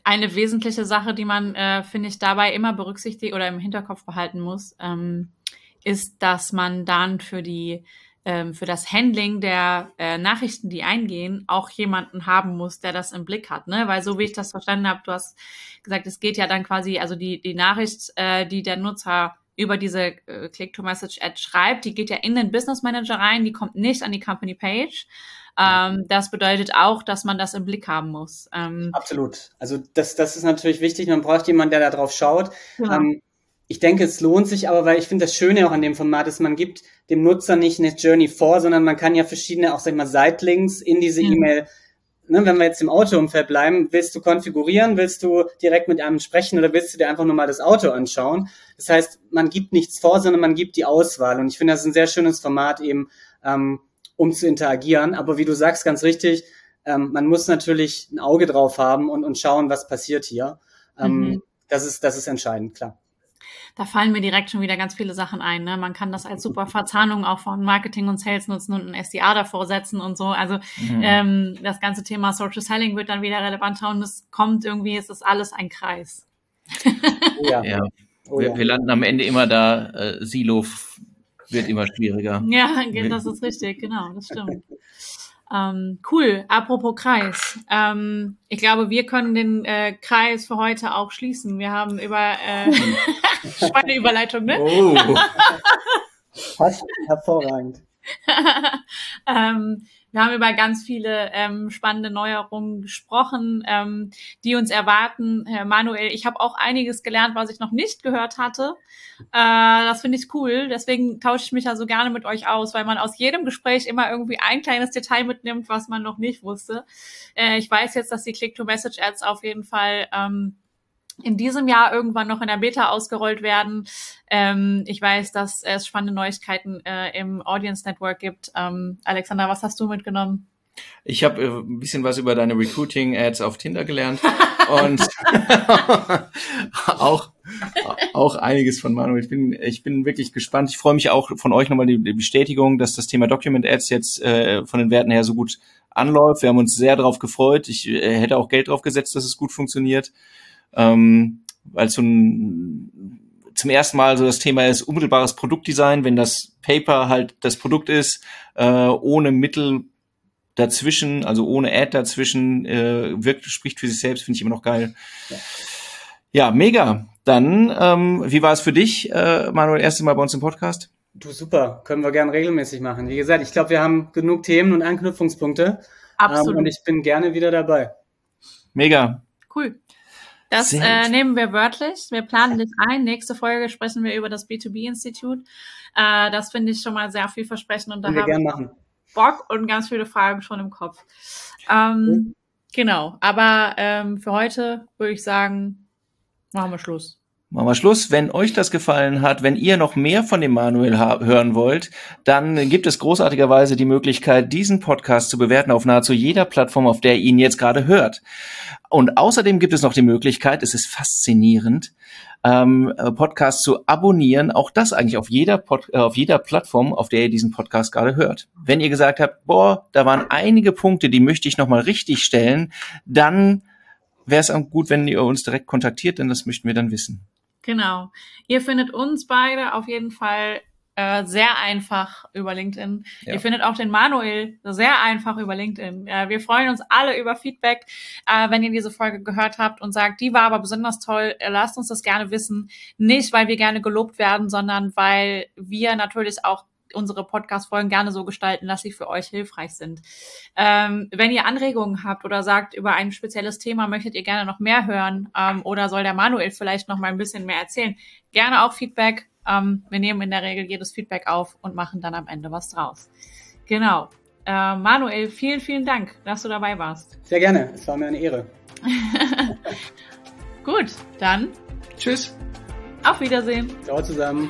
Eine 0.04 0.36
wesentliche 0.36 0.86
Sache, 0.86 1.14
die 1.14 1.24
man, 1.24 1.56
äh, 1.56 1.84
finde 1.84 2.10
ich, 2.10 2.20
dabei 2.20 2.54
immer 2.54 2.74
berücksichtigt 2.74 3.34
oder 3.34 3.48
im 3.48 3.60
Hinterkopf 3.60 4.06
behalten 4.06 4.42
muss, 4.42 4.76
ähm, 4.80 5.32
ist, 5.86 6.22
dass 6.22 6.52
man 6.52 6.86
dann 6.86 7.22
für 7.22 7.42
die 7.42 7.86
ähm, 8.26 8.54
für 8.54 8.66
das 8.66 8.92
Handling 8.92 9.42
der 9.42 9.92
äh, 9.98 10.18
Nachrichten, 10.18 10.70
die 10.70 10.84
eingehen, 10.84 11.44
auch 11.48 11.70
jemanden 11.70 12.26
haben 12.26 12.56
muss, 12.56 12.80
der 12.80 12.94
das 12.94 13.12
im 13.12 13.26
Blick 13.26 13.50
hat, 13.50 13.68
ne? 13.68 13.84
Weil 13.88 14.02
so 14.02 14.18
wie 14.18 14.24
ich 14.24 14.32
das 14.32 14.52
verstanden 14.52 14.88
habe, 14.88 15.02
du 15.04 15.12
hast 15.12 15.38
gesagt, 15.84 16.08
es 16.08 16.22
geht 16.22 16.38
ja 16.38 16.48
dann 16.48 16.64
quasi, 16.64 17.00
also 17.00 17.16
die 17.16 17.42
die 17.42 17.54
Nachricht, 17.54 18.14
äh, 18.16 18.46
die 18.46 18.64
der 18.64 18.78
Nutzer 18.78 19.36
über 19.56 19.78
diese 19.78 20.16
äh, 20.28 20.50
Click-to-Message-Ad 20.50 21.38
schreibt, 21.38 21.86
die 21.86 21.94
geht 21.94 22.10
ja 22.10 22.18
in 22.18 22.36
den 22.36 22.52
Business 22.52 22.82
Manager 22.82 23.16
rein, 23.16 23.46
die 23.46 23.52
kommt 23.52 23.76
nicht 23.76 24.04
an 24.04 24.12
die 24.12 24.20
Company 24.20 24.56
Page. 24.56 25.06
Ähm, 25.58 26.06
das 26.08 26.32
bedeutet 26.32 26.72
auch, 26.76 27.04
dass 27.04 27.24
man 27.24 27.38
das 27.38 27.54
im 27.54 27.66
Blick 27.66 27.88
haben 27.88 28.10
muss. 28.10 28.50
Ähm, 28.54 28.90
Absolut. 28.94 29.50
Also 29.60 29.80
das, 29.94 30.16
das 30.16 30.36
ist 30.36 30.44
natürlich 30.44 30.82
wichtig. 30.82 31.08
Man 31.08 31.22
braucht 31.22 31.48
jemanden, 31.48 31.72
der 31.72 31.80
da 31.80 31.90
drauf 31.90 32.12
schaut. 32.12 32.52
Ja. 32.80 32.96
Ähm, 32.96 33.22
ich 33.68 33.80
denke, 33.80 34.04
es 34.04 34.20
lohnt 34.20 34.48
sich 34.48 34.68
aber, 34.68 34.86
weil 34.86 35.00
ich 35.00 35.08
finde 35.08 35.26
das 35.26 35.36
Schöne 35.36 35.66
auch 35.68 35.72
an 35.72 35.82
dem 35.82 35.96
Format 35.96 36.28
ist, 36.28 36.40
man 36.40 36.56
gibt 36.56 36.84
dem 37.10 37.24
Nutzer 37.24 37.56
nicht 37.56 37.80
eine 37.80 37.96
Journey 37.96 38.28
vor, 38.28 38.62
sondern 38.62 38.84
man 38.84 38.98
kann 38.98 39.16
ja 39.16 39.24
verschiedene, 39.24 39.74
auch 39.74 39.80
sag 39.80 39.92
ich 39.92 39.98
mal, 39.98 40.06
Sitelinks 40.06 40.82
in 40.82 41.00
diese 41.00 41.24
mhm. 41.24 41.34
E-Mail 41.34 41.68
Ne, 42.26 42.46
wenn 42.46 42.58
wir 42.58 42.66
jetzt 42.66 42.82
im 42.82 42.90
Autoumfeld 42.90 43.48
bleiben, 43.48 43.90
willst 43.92 44.16
du 44.16 44.22
konfigurieren, 44.22 44.96
willst 44.96 45.24
du 45.24 45.44
direkt 45.62 45.90
mit 45.90 46.00
einem 46.00 46.20
sprechen 46.20 46.58
oder 46.58 46.72
willst 46.72 46.94
du 46.94 46.98
dir 46.98 47.10
einfach 47.10 47.26
nur 47.26 47.36
mal 47.36 47.48
das 47.48 47.60
Auto 47.60 47.90
anschauen? 47.90 48.48
Das 48.78 48.88
heißt, 48.88 49.20
man 49.32 49.50
gibt 49.50 49.74
nichts 49.74 50.00
vor, 50.00 50.22
sondern 50.22 50.40
man 50.40 50.56
gibt 50.56 50.78
die 50.78 50.86
Auswahl. 50.86 51.40
Und 51.42 51.50
ich 51.50 51.58
finde, 51.58 51.74
das 51.74 51.82
ist 51.82 51.88
ein 51.88 51.94
sehr 51.94 52.08
schönes 52.08 52.40
Format 52.40 52.80
eben, 52.80 53.10
ähm, 53.44 53.82
um 54.16 54.32
zu 54.32 54.48
interagieren. 54.48 55.16
Aber 55.16 55.38
wie 55.38 55.46
du 55.46 55.54
sagst, 55.54 55.86
ganz 55.86 56.04
richtig, 56.04 56.44
ähm, 56.86 57.12
man 57.12 57.28
muss 57.28 57.48
natürlich 57.48 58.10
ein 58.12 58.20
Auge 58.20 58.46
drauf 58.46 58.78
haben 58.78 59.10
und, 59.10 59.24
und 59.24 59.38
schauen, 59.38 59.70
was 59.70 59.88
passiert 59.88 60.26
hier. 60.26 60.60
Ähm, 60.98 61.20
mhm. 61.20 61.44
Das 61.68 61.86
ist, 61.86 62.04
das 62.04 62.18
ist 62.18 62.28
entscheidend, 62.28 62.76
klar. 62.76 63.00
Da 63.76 63.86
fallen 63.86 64.12
mir 64.12 64.22
direkt 64.22 64.52
schon 64.52 64.62
wieder 64.62 64.78
ganz 64.78 64.94
viele 64.94 65.16
Sachen 65.16 65.42
ein. 65.42 65.64
Ne? 65.64 65.78
Man 65.78 65.94
kann 65.94 66.12
das 66.12 66.28
als 66.28 66.44
super 66.44 66.68
Verzahnung 66.68 67.26
auch 67.26 67.40
von 67.40 67.64
Marketing 67.64 68.08
und 68.08 68.20
Sales 68.20 68.48
nutzen 68.48 68.74
und 68.74 68.88
ein 68.88 69.04
SDA 69.04 69.34
davor 69.34 69.66
setzen 69.66 70.00
und 70.00 70.16
so. 70.16 70.28
Also 70.28 70.60
mhm. 70.78 71.02
ähm, 71.02 71.60
das 71.64 71.80
ganze 71.80 72.04
Thema 72.04 72.34
Social 72.34 72.62
Selling 72.62 72.96
wird 72.96 73.10
dann 73.10 73.24
wieder 73.24 73.42
relevanter 73.42 73.90
und 73.90 74.04
es 74.04 74.28
kommt 74.30 74.64
irgendwie, 74.64 74.96
es 74.96 75.10
ist 75.10 75.26
alles 75.26 75.54
ein 75.54 75.70
Kreis. 75.70 76.28
Oh 76.86 77.50
ja. 77.50 77.64
ja. 77.64 77.80
Oh 78.30 78.40
wir, 78.40 78.50
ja. 78.50 78.58
wir, 78.58 78.66
landen 78.66 78.92
am 78.92 79.02
Ende 79.02 79.24
immer 79.26 79.48
da, 79.48 79.90
äh, 79.90 80.26
Silo 80.26 80.64
wird 81.54 81.68
immer 81.68 81.88
schwieriger. 81.88 82.44
Ja, 82.48 82.84
das 83.10 83.26
ist 83.26 83.44
richtig, 83.44 83.80
genau, 83.80 84.10
das 84.14 84.26
stimmt. 84.26 84.64
Ähm, 85.54 86.00
cool, 86.12 86.46
apropos 86.48 86.96
Kreis. 86.96 87.60
Ähm, 87.70 88.38
ich 88.50 88.60
glaube, 88.60 88.90
wir 88.90 89.06
können 89.06 89.36
den 89.36 89.66
äh, 89.66 89.94
Kreis 89.94 90.48
für 90.48 90.58
heute 90.58 90.96
auch 90.96 91.12
schließen. 91.12 91.60
Wir 91.60 91.72
haben 91.72 92.00
über 92.00 92.34
äh, 92.44 92.72
spannende 93.68 93.96
Überleitung, 93.96 94.46
ne? 94.46 94.60
Oh. 94.60 94.96
Passt 96.58 96.84
hervorragend. 97.08 97.84
ähm, 99.28 99.86
wir 100.14 100.24
haben 100.24 100.34
über 100.36 100.54
ganz 100.54 100.84
viele 100.84 101.32
ähm, 101.34 101.72
spannende 101.72 102.12
Neuerungen 102.12 102.82
gesprochen, 102.82 103.64
ähm, 103.68 104.12
die 104.44 104.56
uns 104.56 104.70
erwarten. 104.70 105.46
Herr 105.48 105.66
Manuel, 105.66 106.12
ich 106.14 106.28
habe 106.28 106.40
auch 106.40 106.56
einiges 106.56 107.02
gelernt, 107.02 107.34
was 107.34 107.50
ich 107.50 107.60
noch 107.60 107.72
nicht 107.72 108.04
gehört 108.04 108.38
hatte. 108.38 108.76
Äh, 109.20 109.26
das 109.32 110.02
finde 110.02 110.20
ich 110.20 110.34
cool. 110.36 110.68
Deswegen 110.70 111.20
tausche 111.20 111.46
ich 111.46 111.52
mich 111.52 111.66
ja 111.66 111.76
so 111.76 111.88
gerne 111.88 112.12
mit 112.12 112.26
euch 112.26 112.48
aus, 112.48 112.76
weil 112.76 112.86
man 112.86 113.00
aus 113.00 113.18
jedem 113.18 113.44
Gespräch 113.44 113.88
immer 113.88 114.10
irgendwie 114.12 114.38
ein 114.40 114.62
kleines 114.62 114.92
Detail 114.92 115.24
mitnimmt, 115.24 115.68
was 115.68 115.88
man 115.88 116.04
noch 116.04 116.20
nicht 116.20 116.44
wusste. 116.44 116.86
Äh, 117.34 117.58
ich 117.58 117.70
weiß 117.70 117.96
jetzt, 117.96 118.12
dass 118.12 118.24
die 118.24 118.34
Click-to-Message-Ads 118.34 119.24
auf 119.24 119.44
jeden 119.44 119.64
Fall 119.64 120.08
ähm, 120.14 120.58
in 121.22 121.38
diesem 121.38 121.68
Jahr 121.68 121.94
irgendwann 121.94 122.28
noch 122.28 122.42
in 122.42 122.48
der 122.48 122.58
Beta 122.58 122.90
ausgerollt 122.90 123.42
werden. 123.42 123.88
Ähm, 124.30 124.84
ich 124.88 125.02
weiß, 125.02 125.32
dass 125.32 125.64
es 125.64 125.86
spannende 125.86 126.14
Neuigkeiten 126.14 126.84
äh, 126.86 127.18
im 127.18 127.42
Audience 127.42 127.88
Network 127.88 128.20
gibt. 128.20 128.52
Ähm, 128.56 129.00
Alexander, 129.04 129.50
was 129.50 129.64
hast 129.64 129.80
du 129.80 129.88
mitgenommen? 129.88 130.48
Ich 131.04 131.24
habe 131.24 131.42
äh, 131.42 131.48
ein 131.48 131.80
bisschen 131.80 132.04
was 132.04 132.18
über 132.18 132.34
deine 132.34 132.58
Recruiting-Ads 132.58 133.42
auf 133.42 133.58
Tinder 133.58 133.86
gelernt 133.86 134.22
und 134.84 135.02
auch, 136.88 137.32
auch 138.14 138.36
einiges 138.36 138.80
von 138.80 138.94
Manuel. 138.94 139.22
Ich 139.22 139.30
bin, 139.30 139.54
ich 139.54 139.84
bin 139.84 140.06
wirklich 140.06 140.34
gespannt. 140.34 140.72
Ich 140.72 140.78
freue 140.78 140.96
mich 140.96 141.10
auch 141.10 141.30
von 141.38 141.54
euch 141.54 141.70
nochmal 141.70 141.86
die, 141.86 142.02
die 142.02 142.14
Bestätigung, 142.14 142.80
dass 142.80 142.94
das 142.94 143.08
Thema 143.08 143.28
Document-Ads 143.28 143.90
jetzt 143.90 144.22
äh, 144.22 144.66
von 144.66 144.80
den 144.80 144.90
Werten 144.90 145.12
her 145.12 145.24
so 145.24 145.36
gut 145.36 145.60
anläuft. 145.92 146.42
Wir 146.42 146.50
haben 146.50 146.58
uns 146.58 146.76
sehr 146.76 146.96
darauf 146.96 147.20
gefreut. 147.20 147.70
Ich 147.70 147.88
äh, 147.88 148.18
hätte 148.18 148.38
auch 148.38 148.50
Geld 148.50 148.70
drauf 148.70 148.82
gesetzt, 148.82 149.16
dass 149.16 149.26
es 149.26 149.38
gut 149.38 149.52
funktioniert 149.52 150.12
ähm, 150.76 151.44
weil 151.66 151.90
so 151.90 152.02
ein, 152.02 153.20
zum 153.56 153.70
ersten 153.70 153.98
Mal 153.98 154.18
so 154.18 154.26
das 154.26 154.40
Thema 154.40 154.68
ist 154.68 154.82
unmittelbares 154.82 155.36
Produktdesign, 155.36 156.04
wenn 156.04 156.16
das 156.16 156.54
Paper 156.62 157.10
halt 157.10 157.36
das 157.42 157.58
Produkt 157.58 157.90
ist, 157.90 158.24
äh, 158.56 158.66
ohne 158.66 159.32
Mittel 159.32 159.86
dazwischen, 160.56 161.26
also 161.26 161.48
ohne 161.48 161.72
Ad 161.74 161.92
dazwischen, 161.92 162.66
äh, 162.66 163.14
wirkt, 163.24 163.46
spricht 163.46 163.80
für 163.80 163.88
sich 163.88 164.00
selbst, 164.00 164.24
finde 164.24 164.38
ich 164.38 164.42
immer 164.42 164.56
noch 164.56 164.62
geil. 164.62 164.96
Ja, 165.30 165.38
ja 166.32 166.52
mega. 166.52 167.06
Dann, 167.24 167.74
ähm, 167.80 168.24
wie 168.26 168.42
war 168.42 168.52
es 168.52 168.62
für 168.62 168.74
dich, 168.74 169.12
äh, 169.12 169.52
Manuel, 169.52 169.82
erste 169.82 170.04
Mal 170.04 170.14
bei 170.14 170.22
uns 170.22 170.34
im 170.34 170.42
Podcast? 170.42 170.90
Du 171.16 171.32
super, 171.32 171.82
können 171.86 172.04
wir 172.04 172.12
gern 172.12 172.30
regelmäßig 172.30 172.82
machen. 172.82 173.08
Wie 173.08 173.16
gesagt, 173.16 173.44
ich 173.44 173.52
glaube, 173.52 173.70
wir 173.70 173.82
haben 173.82 174.12
genug 174.14 174.44
Themen 174.44 174.74
und 174.74 174.82
Anknüpfungspunkte. 174.82 175.80
Absolut. 176.18 176.54
Ähm, 176.54 176.58
und 176.58 176.66
ich 176.66 176.82
bin 176.84 177.02
gerne 177.02 177.34
wieder 177.34 177.52
dabei. 177.52 177.92
Mega. 178.74 179.22
Cool. 179.56 179.80
Das 180.54 180.74
äh, 180.74 181.10
nehmen 181.10 181.36
wir 181.36 181.52
wörtlich. 181.52 182.08
Wir 182.10 182.22
planen 182.22 182.58
dich 182.58 182.72
ein. 182.88 183.04
Nächste 183.04 183.36
Folge 183.36 183.70
sprechen 183.70 184.04
wir 184.04 184.16
über 184.16 184.30
das 184.30 184.50
B2B-Institut. 184.50 185.40
Äh, 185.96 186.32
das 186.32 186.52
finde 186.52 186.72
ich 186.72 186.82
schon 186.82 186.94
mal 186.94 187.12
sehr 187.12 187.28
vielversprechend 187.30 187.94
und 187.94 188.02
da 188.02 188.10
haben. 188.14 188.72
Bock 189.14 189.46
und 189.50 189.68
ganz 189.68 189.90
viele 189.90 190.06
Fragen 190.06 190.42
schon 190.42 190.60
im 190.60 190.70
Kopf. 190.70 190.98
Ähm, 191.70 192.06
mhm. 192.06 192.36
Genau. 192.74 193.18
Aber 193.20 193.76
ähm, 193.78 194.20
für 194.20 194.32
heute 194.32 194.88
würde 194.98 195.14
ich 195.14 195.24
sagen, 195.24 195.88
machen 196.52 196.72
wir 196.72 196.80
Schluss 196.80 197.23
machen 197.54 197.68
wir 197.68 197.76
Schluss. 197.76 198.10
Wenn 198.10 198.32
euch 198.32 198.54
das 198.54 198.72
gefallen 198.72 199.22
hat, 199.22 199.44
wenn 199.44 199.56
ihr 199.56 199.78
noch 199.78 199.96
mehr 199.96 200.24
von 200.24 200.42
dem 200.42 200.54
Manuel 200.54 200.98
hören 200.98 201.54
wollt, 201.54 201.92
dann 202.24 202.68
gibt 202.68 202.88
es 202.88 202.98
großartigerweise 202.98 203.76
die 203.76 203.86
Möglichkeit, 203.86 204.52
diesen 204.52 204.80
Podcast 204.80 205.30
zu 205.30 205.38
bewerten 205.38 205.70
auf 205.70 205.86
nahezu 205.86 206.14
jeder 206.14 206.46
Plattform, 206.46 206.88
auf 206.88 207.00
der 207.00 207.16
ihr 207.16 207.22
ihn 207.22 207.38
jetzt 207.38 207.60
gerade 207.60 207.86
hört. 207.86 208.24
Und 208.90 209.18
außerdem 209.18 209.60
gibt 209.60 209.74
es 209.74 209.84
noch 209.84 209.94
die 209.94 210.02
Möglichkeit, 210.02 210.64
es 210.64 210.74
ist 210.74 210.88
faszinierend, 210.88 211.94
ähm, 212.44 212.92
Podcast 213.16 213.62
zu 213.62 213.86
abonnieren. 213.86 214.50
Auch 214.50 214.72
das 214.72 214.92
eigentlich 214.92 215.18
auf 215.18 215.30
jeder, 215.30 215.60
Pod, 215.60 215.90
äh, 215.94 215.98
auf 215.98 216.18
jeder 216.18 216.40
Plattform, 216.40 216.92
auf 216.92 217.08
der 217.08 217.22
ihr 217.22 217.30
diesen 217.30 217.52
Podcast 217.52 217.92
gerade 217.92 218.16
hört. 218.16 218.48
Wenn 218.56 218.82
ihr 218.82 218.90
gesagt 218.90 219.20
habt, 219.20 219.46
boah, 219.46 219.86
da 219.92 220.08
waren 220.08 220.26
einige 220.30 220.72
Punkte, 220.72 221.08
die 221.08 221.20
möchte 221.20 221.48
ich 221.48 221.60
nochmal 221.60 221.82
richtig 221.82 222.24
stellen, 222.24 222.74
dann 223.06 223.62
wäre 224.26 224.42
es 224.42 224.52
gut, 224.72 224.90
wenn 224.90 225.08
ihr 225.08 225.22
uns 225.22 225.44
direkt 225.44 225.68
kontaktiert, 225.68 226.18
denn 226.18 226.30
das 226.30 226.48
möchten 226.48 226.68
wir 226.68 226.74
dann 226.74 226.90
wissen. 226.90 227.28
Genau. 227.64 228.12
Ihr 228.48 228.62
findet 228.62 228.94
uns 228.94 229.26
beide 229.26 229.74
auf 229.74 229.88
jeden 229.88 230.12
Fall 230.12 230.62
äh, 230.96 231.26
sehr 231.26 231.58
einfach 231.58 232.26
über 232.34 232.54
LinkedIn. 232.54 233.04
Ja. 233.22 233.34
Ihr 233.34 233.40
findet 233.40 233.64
auch 233.64 233.74
den 233.74 233.90
Manuel 233.90 234.60
sehr 234.64 235.02
einfach 235.02 235.38
über 235.38 235.56
LinkedIn. 235.56 236.08
Äh, 236.08 236.30
wir 236.30 236.40
freuen 236.40 236.70
uns 236.70 236.82
alle 236.90 237.20
über 237.20 237.36
Feedback, 237.36 237.86
äh, 238.28 238.50
wenn 238.52 238.62
ihr 238.62 238.70
diese 238.70 238.92
Folge 238.92 239.24
gehört 239.24 239.58
habt 239.58 239.82
und 239.82 239.92
sagt, 239.92 240.22
die 240.22 240.34
war 240.34 240.44
aber 240.44 240.60
besonders 240.60 241.00
toll. 241.00 241.36
Äh, 241.40 241.50
lasst 241.50 241.78
uns 241.78 241.88
das 241.88 242.04
gerne 242.04 242.30
wissen. 242.30 242.70
Nicht, 242.98 243.34
weil 243.34 243.48
wir 243.48 243.58
gerne 243.58 243.82
gelobt 243.82 244.20
werden, 244.20 244.50
sondern 244.50 244.96
weil 244.96 245.48
wir 245.56 245.96
natürlich 245.96 246.46
auch 246.46 246.66
unsere 246.96 247.26
Podcast-Folgen 247.26 247.90
gerne 247.90 248.12
so 248.12 248.26
gestalten, 248.26 248.68
dass 248.68 248.82
sie 248.82 248.92
für 248.92 249.08
euch 249.08 249.28
hilfreich 249.28 249.76
sind. 249.76 250.02
Ähm, 250.56 251.10
wenn 251.12 251.32
ihr 251.32 251.46
Anregungen 251.46 252.04
habt 252.04 252.26
oder 252.26 252.44
sagt, 252.44 252.74
über 252.74 252.94
ein 252.94 253.12
spezielles 253.12 253.60
Thema 253.60 253.88
möchtet 253.88 254.16
ihr 254.16 254.24
gerne 254.24 254.46
noch 254.46 254.60
mehr 254.60 254.86
hören 254.88 255.30
ähm, 255.38 255.62
oder 255.64 255.90
soll 255.90 256.04
der 256.04 256.14
Manuel 256.14 256.52
vielleicht 256.52 256.90
noch 256.90 256.98
mal 256.98 257.08
ein 257.08 257.18
bisschen 257.18 257.46
mehr 257.46 257.60
erzählen, 257.60 257.96
gerne 258.32 258.64
auch 258.64 258.74
Feedback. 258.74 259.28
Ähm, 259.48 259.86
wir 259.90 260.00
nehmen 260.00 260.22
in 260.22 260.32
der 260.32 260.42
Regel 260.42 260.66
jedes 260.66 260.92
Feedback 260.92 261.28
auf 261.28 261.58
und 261.62 261.76
machen 261.76 262.02
dann 262.02 262.14
am 262.14 262.28
Ende 262.28 262.52
was 262.52 262.70
draus. 262.70 263.10
Genau. 263.66 264.10
Äh, 264.46 264.76
Manuel, 264.76 265.30
vielen, 265.30 265.60
vielen 265.60 265.86
Dank, 265.86 266.16
dass 266.26 266.44
du 266.44 266.50
dabei 266.50 266.78
warst. 266.78 267.18
Sehr 267.26 267.40
gerne. 267.40 267.72
Es 267.74 267.88
war 267.88 267.96
mir 267.96 268.08
eine 268.08 268.20
Ehre. 268.20 268.46
Gut, 270.64 270.92
dann. 271.20 271.50
Tschüss. 271.98 272.36
Auf 273.04 273.20
Wiedersehen. 273.20 273.70
Ciao 273.84 274.02
zusammen. 274.02 274.50